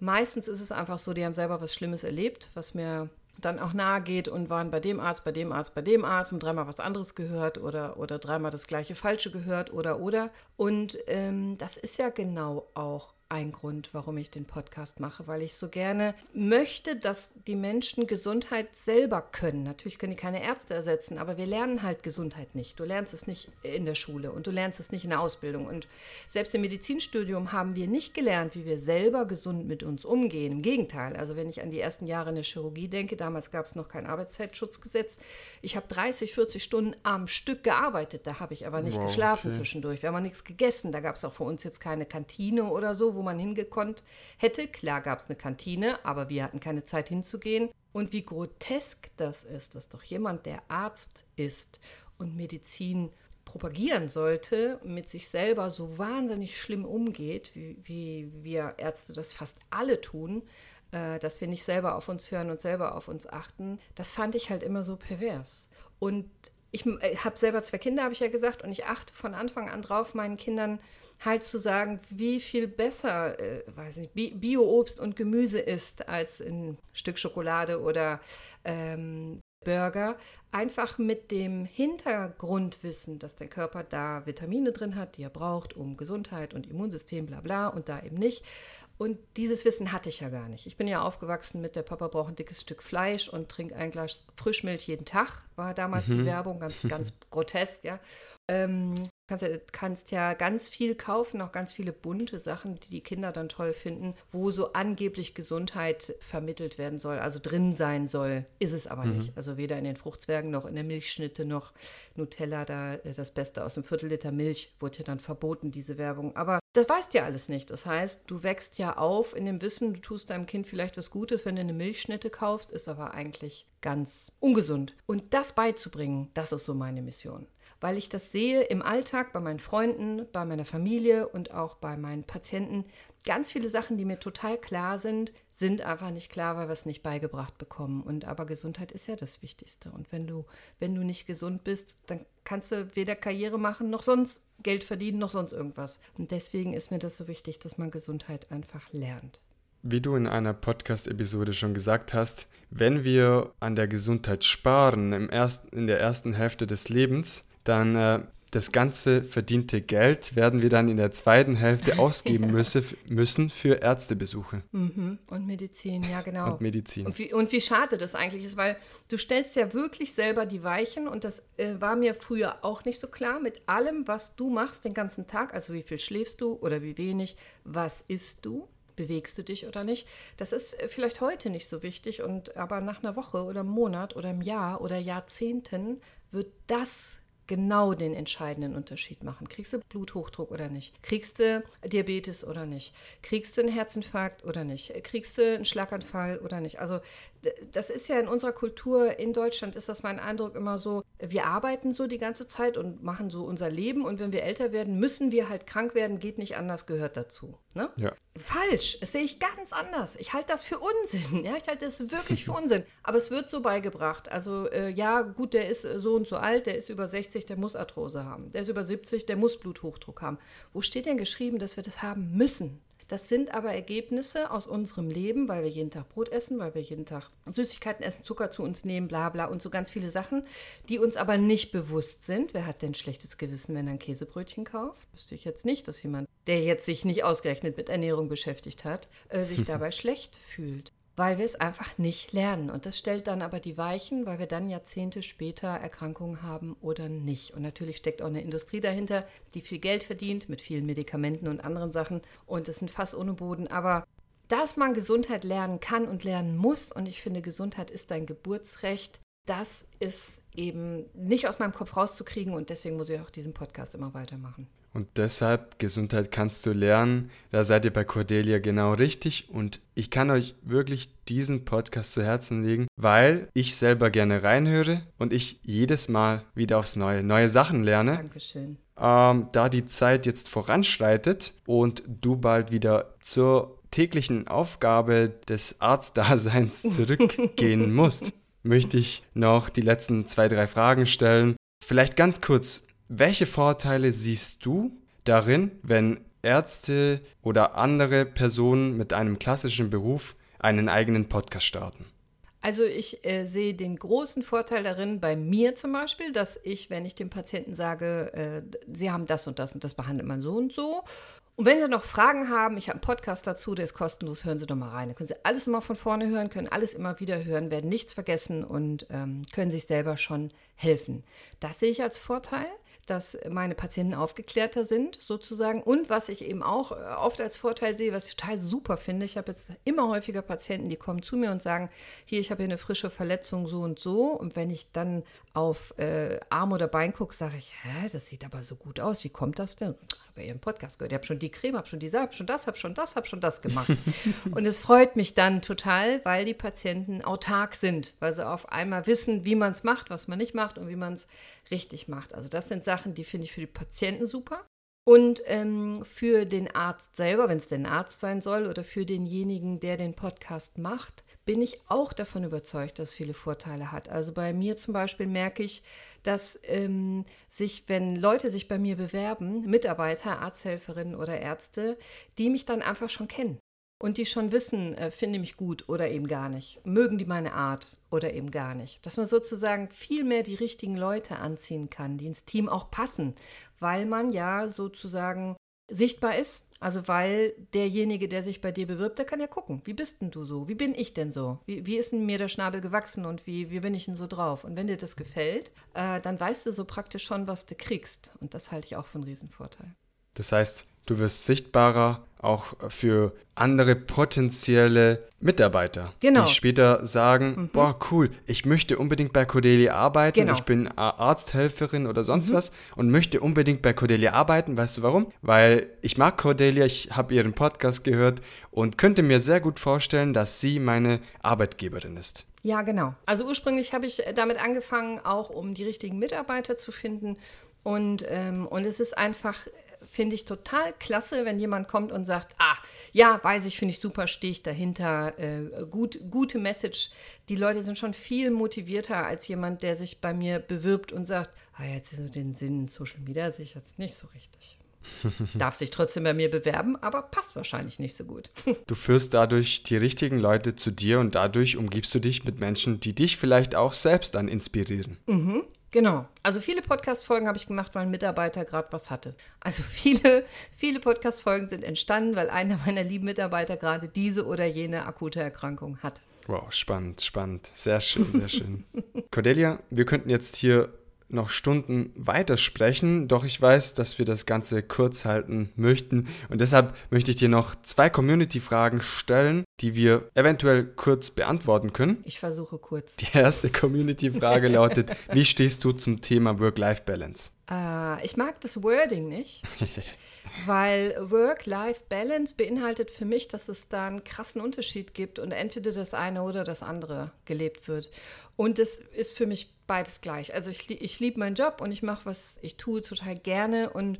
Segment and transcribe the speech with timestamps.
[0.00, 3.72] meistens ist es einfach so, die haben selber was Schlimmes erlebt, was mir dann auch
[3.72, 6.66] nahe geht und waren bei dem Arzt, bei dem Arzt, bei dem Arzt und dreimal
[6.66, 10.30] was anderes gehört oder, oder dreimal das gleiche Falsche gehört oder oder.
[10.56, 15.42] Und ähm, das ist ja genau auch ein Grund, warum ich den Podcast mache, weil
[15.42, 19.64] ich so gerne möchte, dass die Menschen Gesundheit selber können.
[19.64, 22.80] Natürlich können die keine Ärzte ersetzen, aber wir lernen halt Gesundheit nicht.
[22.80, 25.66] Du lernst es nicht in der Schule und du lernst es nicht in der Ausbildung.
[25.66, 25.88] Und
[26.30, 30.52] selbst im Medizinstudium haben wir nicht gelernt, wie wir selber gesund mit uns umgehen.
[30.52, 33.66] Im Gegenteil, also wenn ich an die ersten Jahre in der Chirurgie denke, damals gab
[33.66, 35.18] es noch kein Arbeitszeitschutzgesetz.
[35.60, 39.48] Ich habe 30, 40 Stunden am Stück gearbeitet, da habe ich aber nicht wow, geschlafen
[39.48, 39.58] okay.
[39.58, 40.02] zwischendurch.
[40.02, 43.17] Wir haben nichts gegessen, da gab es auch für uns jetzt keine Kantine oder so,
[43.18, 44.04] wo man hingekonnt
[44.38, 44.68] hätte.
[44.68, 47.68] Klar gab es eine Kantine, aber wir hatten keine Zeit hinzugehen.
[47.92, 51.80] Und wie grotesk das ist, dass doch jemand, der Arzt ist
[52.16, 53.10] und Medizin
[53.44, 59.56] propagieren sollte, mit sich selber so wahnsinnig schlimm umgeht, wie, wie wir Ärzte das fast
[59.70, 60.42] alle tun,
[60.92, 64.34] äh, dass wir nicht selber auf uns hören und selber auf uns achten, das fand
[64.34, 65.68] ich halt immer so pervers.
[65.98, 66.30] Und
[66.70, 69.68] ich äh, habe selber zwei Kinder, habe ich ja gesagt, und ich achte von Anfang
[69.70, 70.78] an drauf, meinen Kindern
[71.24, 76.78] halt zu sagen, wie viel besser, äh, weiß nicht, Bio-Obst und Gemüse ist als ein
[76.92, 78.20] Stück Schokolade oder
[78.64, 80.16] ähm, Burger,
[80.52, 85.96] einfach mit dem Hintergrundwissen, dass der Körper da Vitamine drin hat, die er braucht, um
[85.96, 88.44] Gesundheit und Immunsystem, bla bla, und da eben nicht.
[88.98, 90.66] Und dieses Wissen hatte ich ja gar nicht.
[90.66, 93.90] Ich bin ja aufgewachsen mit der Papa braucht ein dickes Stück Fleisch und trinkt ein
[93.90, 96.18] Glas Frischmilch jeden Tag, war damals mhm.
[96.18, 98.00] die Werbung, ganz, ganz grotesk, ja.
[98.48, 98.94] Ähm,
[99.28, 103.30] kannst, ja, kannst ja ganz viel kaufen, auch ganz viele bunte Sachen, die die Kinder
[103.30, 108.46] dann toll finden, wo so angeblich Gesundheit vermittelt werden soll, also drin sein soll.
[108.58, 109.18] Ist es aber mhm.
[109.18, 109.32] nicht.
[109.36, 111.72] Also weder in den Fruchtzwergen noch in der Milchschnitte noch
[112.16, 115.98] Nutella, da äh, das Beste aus einem Viertel Liter Milch wurde ja dann verboten, diese
[115.98, 116.34] Werbung.
[116.34, 117.70] Aber das weißt ja alles nicht.
[117.70, 121.10] Das heißt, du wächst ja auf in dem Wissen, du tust deinem Kind vielleicht was
[121.10, 124.94] Gutes, wenn du eine Milchschnitte kaufst, ist aber eigentlich ganz ungesund.
[125.06, 127.46] Und das beizubringen, das ist so meine Mission
[127.80, 131.96] weil ich das sehe im Alltag bei meinen Freunden, bei meiner Familie und auch bei
[131.96, 132.84] meinen Patienten.
[133.24, 136.86] Ganz viele Sachen, die mir total klar sind, sind einfach nicht klar, weil wir es
[136.86, 138.02] nicht beigebracht bekommen.
[138.02, 139.90] Und aber Gesundheit ist ja das Wichtigste.
[139.90, 140.44] Und wenn du,
[140.78, 145.18] wenn du nicht gesund bist, dann kannst du weder Karriere machen noch sonst Geld verdienen
[145.18, 146.00] noch sonst irgendwas.
[146.16, 149.40] Und deswegen ist mir das so wichtig, dass man Gesundheit einfach lernt.
[149.82, 155.30] Wie du in einer Podcast-Episode schon gesagt hast, wenn wir an der Gesundheit sparen im
[155.30, 160.70] ersten, in der ersten Hälfte des Lebens, dann äh, das ganze verdiente Geld werden wir
[160.70, 162.52] dann in der zweiten Hälfte ausgeben ja.
[162.52, 164.62] müsse, müssen für Ärztebesuche.
[164.72, 165.18] Mhm.
[165.30, 166.52] Und Medizin, ja genau.
[166.52, 167.06] Und Medizin.
[167.06, 168.76] Und wie, und wie schade das eigentlich ist, weil
[169.08, 172.98] du stellst ja wirklich selber die Weichen und das äh, war mir früher auch nicht
[172.98, 176.54] so klar mit allem, was du machst den ganzen Tag, also wie viel schläfst du
[176.54, 180.08] oder wie wenig, was isst du, bewegst du dich oder nicht.
[180.38, 183.68] Das ist äh, vielleicht heute nicht so wichtig und aber nach einer Woche oder einem
[183.68, 186.00] Monat oder einem Jahr oder Jahrzehnten
[186.30, 189.48] wird das genau den entscheidenden Unterschied machen.
[189.48, 191.02] Kriegst du Bluthochdruck oder nicht?
[191.02, 192.94] Kriegst du Diabetes oder nicht?
[193.22, 194.92] Kriegst du einen Herzinfarkt oder nicht?
[195.02, 196.78] Kriegst du einen Schlaganfall oder nicht?
[196.78, 197.00] Also
[197.72, 201.46] das ist ja in unserer Kultur in Deutschland ist das mein Eindruck immer so, wir
[201.46, 204.98] arbeiten so die ganze Zeit und machen so unser Leben und wenn wir älter werden,
[204.98, 207.58] müssen wir halt krank werden, geht nicht anders, gehört dazu.
[207.74, 207.90] Ne?
[207.96, 208.12] Ja.
[208.36, 210.16] Falsch, das sehe ich ganz anders.
[210.16, 212.84] Ich halte das für Unsinn, ja, ich halte das wirklich für Unsinn.
[213.02, 214.30] Aber es wird so beigebracht.
[214.30, 217.56] Also äh, ja, gut, der ist so und so alt, der ist über 60, der
[217.56, 218.52] muss Arthrose haben.
[218.52, 220.38] Der ist über 70, der muss Bluthochdruck haben.
[220.72, 222.80] Wo steht denn geschrieben, dass wir das haben müssen?
[223.08, 226.82] Das sind aber Ergebnisse aus unserem Leben, weil wir jeden Tag Brot essen, weil wir
[226.82, 230.44] jeden Tag Süßigkeiten essen, Zucker zu uns nehmen, bla bla und so ganz viele Sachen,
[230.90, 232.52] die uns aber nicht bewusst sind.
[232.52, 235.06] Wer hat denn schlechtes Gewissen, wenn er ein Käsebrötchen kauft?
[235.14, 239.08] Wüsste ich jetzt nicht, dass jemand, der jetzt sich nicht ausgerechnet mit Ernährung beschäftigt hat,
[239.30, 242.70] äh, sich dabei schlecht fühlt weil wir es einfach nicht lernen.
[242.70, 247.08] Und das stellt dann aber die Weichen, weil wir dann Jahrzehnte später Erkrankungen haben oder
[247.08, 247.54] nicht.
[247.54, 251.64] Und natürlich steckt auch eine Industrie dahinter, die viel Geld verdient mit vielen Medikamenten und
[251.64, 252.22] anderen Sachen.
[252.46, 253.66] Und es sind fast ohne Boden.
[253.66, 254.06] Aber
[254.46, 259.20] dass man Gesundheit lernen kann und lernen muss, und ich finde, Gesundheit ist dein Geburtsrecht,
[259.44, 262.54] das ist eben nicht aus meinem Kopf rauszukriegen.
[262.54, 264.68] Und deswegen muss ich auch diesen Podcast immer weitermachen.
[264.92, 267.30] Und deshalb, Gesundheit kannst du lernen.
[267.50, 269.48] Da seid ihr bei Cordelia genau richtig.
[269.50, 275.02] Und ich kann euch wirklich diesen Podcast zu Herzen legen, weil ich selber gerne reinhöre
[275.18, 278.16] und ich jedes Mal wieder aufs Neue neue Sachen lerne.
[278.16, 278.78] Dankeschön.
[279.00, 286.82] Ähm, da die Zeit jetzt voranschreitet und du bald wieder zur täglichen Aufgabe des Arztdaseins
[286.94, 291.56] zurückgehen musst, möchte ich noch die letzten zwei, drei Fragen stellen.
[291.84, 294.92] Vielleicht ganz kurz, welche Vorteile siehst du
[295.24, 302.04] darin, wenn Ärzte oder andere Personen mit einem klassischen Beruf einen eigenen Podcast starten?
[302.60, 307.06] Also ich äh, sehe den großen Vorteil darin, bei mir zum Beispiel, dass ich, wenn
[307.06, 310.56] ich dem Patienten sage, äh, Sie haben das und das und das behandelt man so
[310.56, 311.04] und so
[311.58, 314.60] Und wenn Sie noch Fragen haben, ich habe einen Podcast dazu, der ist kostenlos, hören
[314.60, 315.08] Sie doch mal rein.
[315.08, 318.14] Da können Sie alles immer von vorne hören, können alles immer wieder hören, werden nichts
[318.14, 321.24] vergessen und ähm, können sich selber schon helfen.
[321.58, 322.68] Das sehe ich als Vorteil
[323.08, 325.82] dass meine Patienten aufgeklärter sind, sozusagen.
[325.82, 329.24] Und was ich eben auch äh, oft als Vorteil sehe, was ich total super finde,
[329.24, 331.88] ich habe jetzt immer häufiger Patienten, die kommen zu mir und sagen,
[332.24, 334.26] hier, ich habe hier eine frische Verletzung so und so.
[334.26, 338.44] Und wenn ich dann auf äh, Arm oder Bein gucke, sage ich, hä, das sieht
[338.44, 339.24] aber so gut aus.
[339.24, 339.94] Wie kommt das denn?
[340.28, 341.12] Habe Ihren Podcast gehört.
[341.12, 343.26] Ich habe schon die Creme, habe schon diese, habe schon das, habe schon das, habe
[343.26, 343.90] schon das gemacht.
[344.50, 349.06] und es freut mich dann total, weil die Patienten autark sind, weil sie auf einmal
[349.06, 351.26] wissen, wie man es macht, was man nicht macht und wie man es
[351.70, 352.34] richtig macht.
[352.34, 354.64] Also das sind Sachen, die finde ich für die Patienten super.
[355.08, 359.80] Und ähm, für den Arzt selber, wenn es denn Arzt sein soll, oder für denjenigen,
[359.80, 364.10] der den Podcast macht, bin ich auch davon überzeugt, dass es viele Vorteile hat.
[364.10, 365.82] Also bei mir zum Beispiel merke ich,
[366.24, 371.96] dass ähm, sich, wenn Leute sich bei mir bewerben, Mitarbeiter, Arzthelferinnen oder Ärzte,
[372.36, 373.58] die mich dann einfach schon kennen
[374.00, 377.54] und die schon wissen, äh, finde mich gut oder eben gar nicht, mögen die meine
[377.54, 379.04] Art oder eben gar nicht.
[379.04, 383.34] Dass man sozusagen viel mehr die richtigen Leute anziehen kann, die ins Team auch passen,
[383.80, 385.56] weil man ja sozusagen
[385.90, 386.66] sichtbar ist.
[386.80, 390.30] Also weil derjenige, der sich bei dir bewirbt, der kann ja gucken, wie bist denn
[390.30, 390.68] du so?
[390.68, 391.58] Wie bin ich denn so?
[391.66, 394.28] Wie, wie ist denn mir der Schnabel gewachsen und wie, wie bin ich denn so
[394.28, 394.62] drauf?
[394.62, 398.32] Und wenn dir das gefällt, äh, dann weißt du so praktisch schon, was du kriegst.
[398.40, 399.92] Und das halte ich auch für einen Riesenvorteil.
[400.34, 406.44] Das heißt, du wirst sichtbarer auch für andere potenzielle Mitarbeiter, genau.
[406.44, 407.68] die später sagen, mhm.
[407.68, 410.52] boah, cool, ich möchte unbedingt bei Cordelia arbeiten, genau.
[410.52, 412.54] ich bin Arzthelferin oder sonst mhm.
[412.54, 414.76] was und möchte unbedingt bei Cordelia arbeiten.
[414.76, 415.28] Weißt du warum?
[415.42, 418.40] Weil ich mag Cordelia, ich habe ihren Podcast gehört
[418.70, 422.46] und könnte mir sehr gut vorstellen, dass sie meine Arbeitgeberin ist.
[422.62, 423.14] Ja, genau.
[423.26, 427.36] Also ursprünglich habe ich damit angefangen, auch um die richtigen Mitarbeiter zu finden.
[427.84, 429.56] Und, ähm, und es ist einfach
[430.10, 432.76] finde ich total klasse, wenn jemand kommt und sagt, ah,
[433.12, 437.10] ja, weiß ich, finde ich super, stehe ich dahinter, äh, gut, gute Message.
[437.48, 441.50] Die Leute sind schon viel motivierter als jemand, der sich bei mir bewirbt und sagt,
[441.74, 444.78] ah, jetzt so den Sinn in Social Media sehe ich jetzt nicht so richtig.
[445.54, 448.50] Darf sich trotzdem bei mir bewerben, aber passt wahrscheinlich nicht so gut.
[448.86, 453.00] du führst dadurch die richtigen Leute zu dir und dadurch umgibst du dich mit Menschen,
[453.00, 455.16] die dich vielleicht auch selbst dann inspirieren.
[455.26, 456.26] Mhm, Genau.
[456.42, 459.34] Also viele Podcast-Folgen habe ich gemacht, weil ein Mitarbeiter gerade was hatte.
[459.60, 460.44] Also viele,
[460.76, 465.98] viele Podcast-Folgen sind entstanden, weil einer meiner lieben Mitarbeiter gerade diese oder jene akute Erkrankung
[466.02, 466.20] hat.
[466.46, 467.70] Wow, spannend, spannend.
[467.74, 468.84] Sehr schön, sehr schön.
[469.30, 470.92] Cordelia, wir könnten jetzt hier
[471.28, 476.96] noch Stunden weitersprechen, doch ich weiß, dass wir das Ganze kurz halten möchten und deshalb
[477.10, 482.22] möchte ich dir noch zwei Community-Fragen stellen, die wir eventuell kurz beantworten können.
[482.24, 483.16] Ich versuche kurz.
[483.16, 487.52] Die erste Community-Frage lautet, wie stehst du zum Thema Work-Life-Balance?
[487.70, 489.62] Äh, ich mag das Wording nicht.
[490.66, 496.14] Weil Work-Life-Balance beinhaltet für mich, dass es da einen krassen Unterschied gibt und entweder das
[496.14, 498.10] eine oder das andere gelebt wird.
[498.56, 500.54] Und es ist für mich beides gleich.
[500.54, 504.18] Also ich, ich liebe meinen Job und ich mache, was ich tue, total gerne und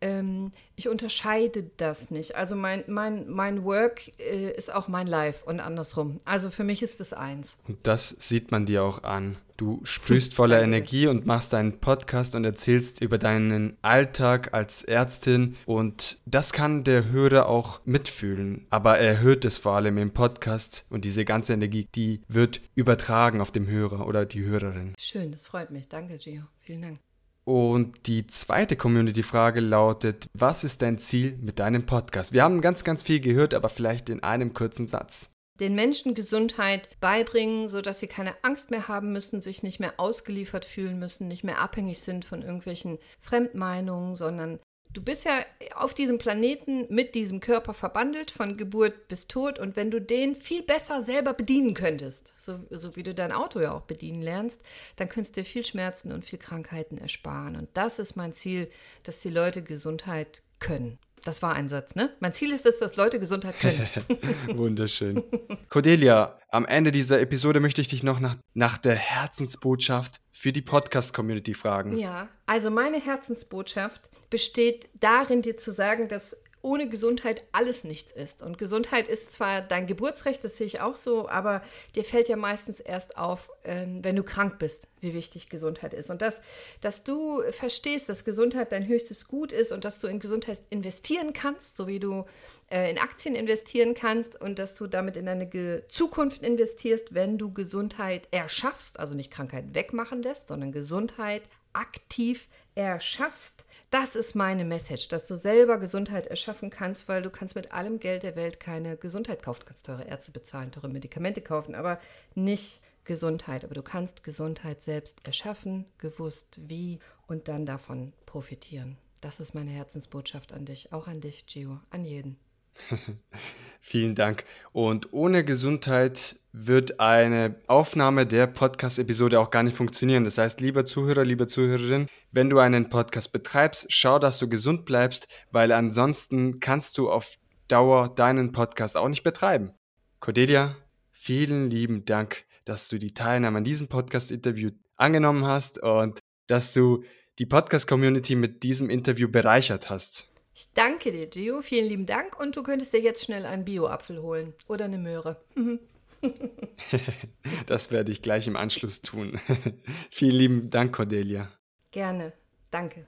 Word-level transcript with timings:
ähm, 0.00 0.52
ich 0.76 0.88
unterscheide 0.88 1.70
das 1.76 2.10
nicht. 2.10 2.36
Also 2.36 2.56
mein, 2.56 2.84
mein, 2.86 3.28
mein 3.28 3.64
Work 3.64 4.08
äh, 4.18 4.50
ist 4.52 4.72
auch 4.72 4.88
mein 4.88 5.06
Life 5.06 5.44
und 5.44 5.60
andersrum. 5.60 6.20
Also 6.24 6.50
für 6.50 6.64
mich 6.64 6.82
ist 6.82 7.00
es 7.00 7.12
eins. 7.12 7.58
Und 7.66 7.78
das 7.86 8.10
sieht 8.18 8.50
man 8.50 8.66
dir 8.66 8.82
auch 8.82 9.02
an. 9.04 9.36
Du 9.56 9.80
sprühst 9.84 10.34
voller 10.34 10.62
Energie 10.62 11.06
und 11.06 11.24
machst 11.24 11.54
einen 11.54 11.80
Podcast 11.80 12.34
und 12.34 12.44
erzählst 12.44 13.00
über 13.00 13.18
deinen 13.18 13.76
Alltag 13.82 14.52
als 14.52 14.82
Ärztin 14.82 15.56
und 15.64 16.18
das 16.26 16.52
kann 16.52 16.84
der 16.84 17.08
Hörer 17.10 17.48
auch 17.48 17.80
mitfühlen. 17.86 18.66
Aber 18.70 18.98
er 18.98 19.20
hört 19.20 19.44
es 19.44 19.56
vor 19.56 19.72
allem 19.72 19.96
im 19.98 20.12
Podcast 20.12 20.84
und 20.90 21.04
diese 21.04 21.24
ganze 21.24 21.54
Energie, 21.54 21.86
die 21.94 22.20
wird 22.28 22.60
übertragen 22.74 23.40
auf 23.40 23.50
dem 23.50 23.66
Hörer 23.66 24.06
oder 24.06 24.26
die 24.26 24.44
Hörerin. 24.44 24.94
Schön, 24.98 25.32
das 25.32 25.46
freut 25.46 25.70
mich. 25.70 25.88
Danke, 25.88 26.16
Gio. 26.16 26.42
Vielen 26.60 26.82
Dank. 26.82 27.05
Und 27.48 28.08
die 28.08 28.26
zweite 28.26 28.74
Community-Frage 28.74 29.60
lautet, 29.60 30.28
was 30.34 30.64
ist 30.64 30.82
dein 30.82 30.98
Ziel 30.98 31.38
mit 31.40 31.60
deinem 31.60 31.86
Podcast? 31.86 32.32
Wir 32.32 32.42
haben 32.42 32.60
ganz, 32.60 32.82
ganz 32.82 33.04
viel 33.04 33.20
gehört, 33.20 33.54
aber 33.54 33.68
vielleicht 33.68 34.08
in 34.08 34.22
einem 34.24 34.52
kurzen 34.52 34.88
Satz. 34.88 35.30
Den 35.60 35.76
Menschen 35.76 36.14
Gesundheit 36.14 36.90
beibringen, 37.00 37.68
sodass 37.68 38.00
sie 38.00 38.08
keine 38.08 38.34
Angst 38.42 38.72
mehr 38.72 38.88
haben 38.88 39.12
müssen, 39.12 39.40
sich 39.40 39.62
nicht 39.62 39.78
mehr 39.78 39.94
ausgeliefert 39.96 40.64
fühlen 40.64 40.98
müssen, 40.98 41.28
nicht 41.28 41.44
mehr 41.44 41.60
abhängig 41.60 42.00
sind 42.00 42.24
von 42.24 42.42
irgendwelchen 42.42 42.98
Fremdmeinungen, 43.20 44.16
sondern 44.16 44.58
Du 44.92 45.02
bist 45.02 45.24
ja 45.24 45.44
auf 45.74 45.92
diesem 45.92 46.18
Planeten 46.18 46.86
mit 46.88 47.14
diesem 47.14 47.40
Körper 47.40 47.74
verbandelt, 47.74 48.30
von 48.30 48.56
Geburt 48.56 49.08
bis 49.08 49.26
Tod. 49.26 49.58
Und 49.58 49.76
wenn 49.76 49.90
du 49.90 50.00
den 50.00 50.34
viel 50.34 50.62
besser 50.62 51.02
selber 51.02 51.34
bedienen 51.34 51.74
könntest, 51.74 52.32
so, 52.38 52.60
so 52.70 52.96
wie 52.96 53.02
du 53.02 53.14
dein 53.14 53.32
Auto 53.32 53.60
ja 53.60 53.72
auch 53.72 53.82
bedienen 53.82 54.22
lernst, 54.22 54.62
dann 54.96 55.08
könntest 55.08 55.36
du 55.36 55.42
dir 55.42 55.46
viel 55.46 55.64
Schmerzen 55.64 56.12
und 56.12 56.24
viel 56.24 56.38
Krankheiten 56.38 56.98
ersparen. 56.98 57.56
Und 57.56 57.68
das 57.74 57.98
ist 57.98 58.16
mein 58.16 58.32
Ziel, 58.32 58.70
dass 59.02 59.18
die 59.18 59.30
Leute 59.30 59.62
Gesundheit 59.62 60.42
können. 60.58 60.98
Das 61.26 61.42
war 61.42 61.54
ein 61.54 61.68
Satz, 61.68 61.96
ne? 61.96 62.14
Mein 62.20 62.32
Ziel 62.34 62.52
ist 62.52 62.66
es, 62.66 62.76
dass 62.78 62.94
Leute 62.94 63.18
Gesundheit 63.18 63.58
können. 63.58 63.88
Wunderschön. 64.56 65.24
Cordelia, 65.68 66.38
am 66.50 66.64
Ende 66.64 66.92
dieser 66.92 67.20
Episode 67.20 67.58
möchte 67.58 67.80
ich 67.80 67.88
dich 67.88 68.04
noch 68.04 68.20
nach, 68.20 68.36
nach 68.54 68.78
der 68.78 68.94
Herzensbotschaft 68.94 70.20
für 70.30 70.52
die 70.52 70.62
Podcast-Community 70.62 71.54
fragen. 71.54 71.98
Ja, 71.98 72.28
also 72.46 72.70
meine 72.70 73.00
Herzensbotschaft 73.00 74.08
besteht 74.30 74.88
darin, 74.94 75.42
dir 75.42 75.56
zu 75.56 75.72
sagen, 75.72 76.06
dass 76.06 76.36
ohne 76.66 76.88
Gesundheit 76.88 77.44
alles 77.52 77.84
nichts 77.84 78.10
ist. 78.10 78.42
Und 78.42 78.58
Gesundheit 78.58 79.06
ist 79.06 79.32
zwar 79.32 79.60
dein 79.60 79.86
Geburtsrecht, 79.86 80.42
das 80.42 80.56
sehe 80.56 80.66
ich 80.66 80.80
auch 80.80 80.96
so, 80.96 81.28
aber 81.28 81.62
dir 81.94 82.04
fällt 82.04 82.28
ja 82.28 82.34
meistens 82.34 82.80
erst 82.80 83.16
auf, 83.16 83.52
ähm, 83.62 84.02
wenn 84.02 84.16
du 84.16 84.24
krank 84.24 84.58
bist, 84.58 84.88
wie 85.00 85.14
wichtig 85.14 85.48
Gesundheit 85.48 85.94
ist. 85.94 86.10
Und 86.10 86.22
das, 86.22 86.42
dass 86.80 87.04
du 87.04 87.40
verstehst, 87.52 88.08
dass 88.08 88.24
Gesundheit 88.24 88.72
dein 88.72 88.88
höchstes 88.88 89.28
Gut 89.28 89.52
ist 89.52 89.70
und 89.70 89.84
dass 89.84 90.00
du 90.00 90.08
in 90.08 90.18
Gesundheit 90.18 90.58
investieren 90.70 91.32
kannst, 91.32 91.76
so 91.76 91.86
wie 91.86 92.00
du 92.00 92.24
äh, 92.68 92.90
in 92.90 92.98
Aktien 92.98 93.36
investieren 93.36 93.94
kannst 93.94 94.40
und 94.40 94.58
dass 94.58 94.74
du 94.74 94.88
damit 94.88 95.16
in 95.16 95.26
deine 95.26 95.46
Ge 95.46 95.84
Zukunft 95.86 96.42
investierst, 96.42 97.14
wenn 97.14 97.38
du 97.38 97.52
Gesundheit 97.52 98.26
erschaffst, 98.32 98.98
also 98.98 99.14
nicht 99.14 99.30
Krankheit 99.30 99.66
wegmachen 99.74 100.20
lässt, 100.20 100.48
sondern 100.48 100.72
Gesundheit 100.72 101.42
aktiv 101.76 102.48
erschaffst. 102.74 103.64
Das 103.90 104.16
ist 104.16 104.34
meine 104.34 104.64
Message, 104.64 105.08
dass 105.08 105.26
du 105.26 105.34
selber 105.34 105.78
Gesundheit 105.78 106.26
erschaffen 106.26 106.70
kannst, 106.70 107.08
weil 107.08 107.22
du 107.22 107.30
kannst 107.30 107.54
mit 107.54 107.72
allem 107.72 108.00
Geld 108.00 108.22
der 108.22 108.36
Welt 108.36 108.58
keine 108.60 108.96
Gesundheit 108.96 109.42
kaufen. 109.42 109.60
Du 109.60 109.66
kannst 109.66 109.86
teure 109.86 110.04
Ärzte 110.04 110.32
bezahlen, 110.32 110.72
teure 110.72 110.88
Medikamente 110.88 111.40
kaufen, 111.40 111.74
aber 111.74 112.00
nicht 112.34 112.80
Gesundheit. 113.04 113.64
Aber 113.64 113.74
du 113.74 113.82
kannst 113.82 114.24
Gesundheit 114.24 114.82
selbst 114.82 115.20
erschaffen, 115.24 115.86
gewusst 115.98 116.58
wie 116.66 116.98
und 117.26 117.48
dann 117.48 117.66
davon 117.66 118.12
profitieren. 118.26 118.96
Das 119.20 119.40
ist 119.40 119.54
meine 119.54 119.70
Herzensbotschaft 119.70 120.52
an 120.52 120.64
dich, 120.64 120.92
auch 120.92 121.06
an 121.06 121.20
dich, 121.20 121.46
Gio, 121.46 121.80
an 121.90 122.04
jeden. 122.04 122.38
Vielen 123.80 124.14
Dank. 124.14 124.44
Und 124.72 125.12
ohne 125.12 125.44
Gesundheit 125.44 126.36
wird 126.52 127.00
eine 127.00 127.56
Aufnahme 127.66 128.26
der 128.26 128.46
Podcast-Episode 128.46 129.38
auch 129.38 129.50
gar 129.50 129.62
nicht 129.62 129.76
funktionieren. 129.76 130.24
Das 130.24 130.38
heißt, 130.38 130.60
lieber 130.60 130.84
Zuhörer, 130.84 131.24
lieber 131.24 131.46
Zuhörerin, 131.46 132.06
wenn 132.32 132.50
du 132.50 132.58
einen 132.58 132.88
Podcast 132.88 133.30
betreibst, 133.32 133.92
schau, 133.92 134.18
dass 134.18 134.38
du 134.38 134.48
gesund 134.48 134.86
bleibst, 134.86 135.28
weil 135.52 135.70
ansonsten 135.70 136.58
kannst 136.58 136.98
du 136.98 137.10
auf 137.10 137.36
Dauer 137.68 138.08
deinen 138.14 138.52
Podcast 138.52 138.96
auch 138.96 139.08
nicht 139.08 139.22
betreiben. 139.22 139.72
Cordelia, 140.18 140.76
vielen 141.12 141.68
lieben 141.68 142.04
Dank, 142.04 142.44
dass 142.64 142.88
du 142.88 142.98
die 142.98 143.12
Teilnahme 143.12 143.58
an 143.58 143.64
diesem 143.64 143.88
Podcast-Interview 143.88 144.70
angenommen 144.96 145.44
hast 145.44 145.82
und 145.82 146.20
dass 146.46 146.72
du 146.72 147.04
die 147.38 147.46
Podcast-Community 147.46 148.34
mit 148.34 148.62
diesem 148.62 148.88
Interview 148.88 149.28
bereichert 149.28 149.90
hast. 149.90 150.28
Ich 150.58 150.72
danke 150.72 151.12
dir, 151.12 151.26
Gio. 151.26 151.60
Vielen 151.60 151.86
lieben 151.86 152.06
Dank. 152.06 152.40
Und 152.40 152.56
du 152.56 152.62
könntest 152.62 152.94
dir 152.94 153.00
jetzt 153.00 153.22
schnell 153.22 153.44
einen 153.44 153.66
Bio-Apfel 153.66 154.22
holen 154.22 154.54
oder 154.66 154.86
eine 154.86 154.96
Möhre. 154.96 155.36
das 157.66 157.90
werde 157.90 158.10
ich 158.10 158.22
gleich 158.22 158.48
im 158.48 158.56
Anschluss 158.56 159.02
tun. 159.02 159.38
Vielen 160.10 160.34
lieben 160.34 160.70
Dank, 160.70 160.94
Cordelia. 160.96 161.50
Gerne. 161.90 162.32
Danke. 162.70 163.06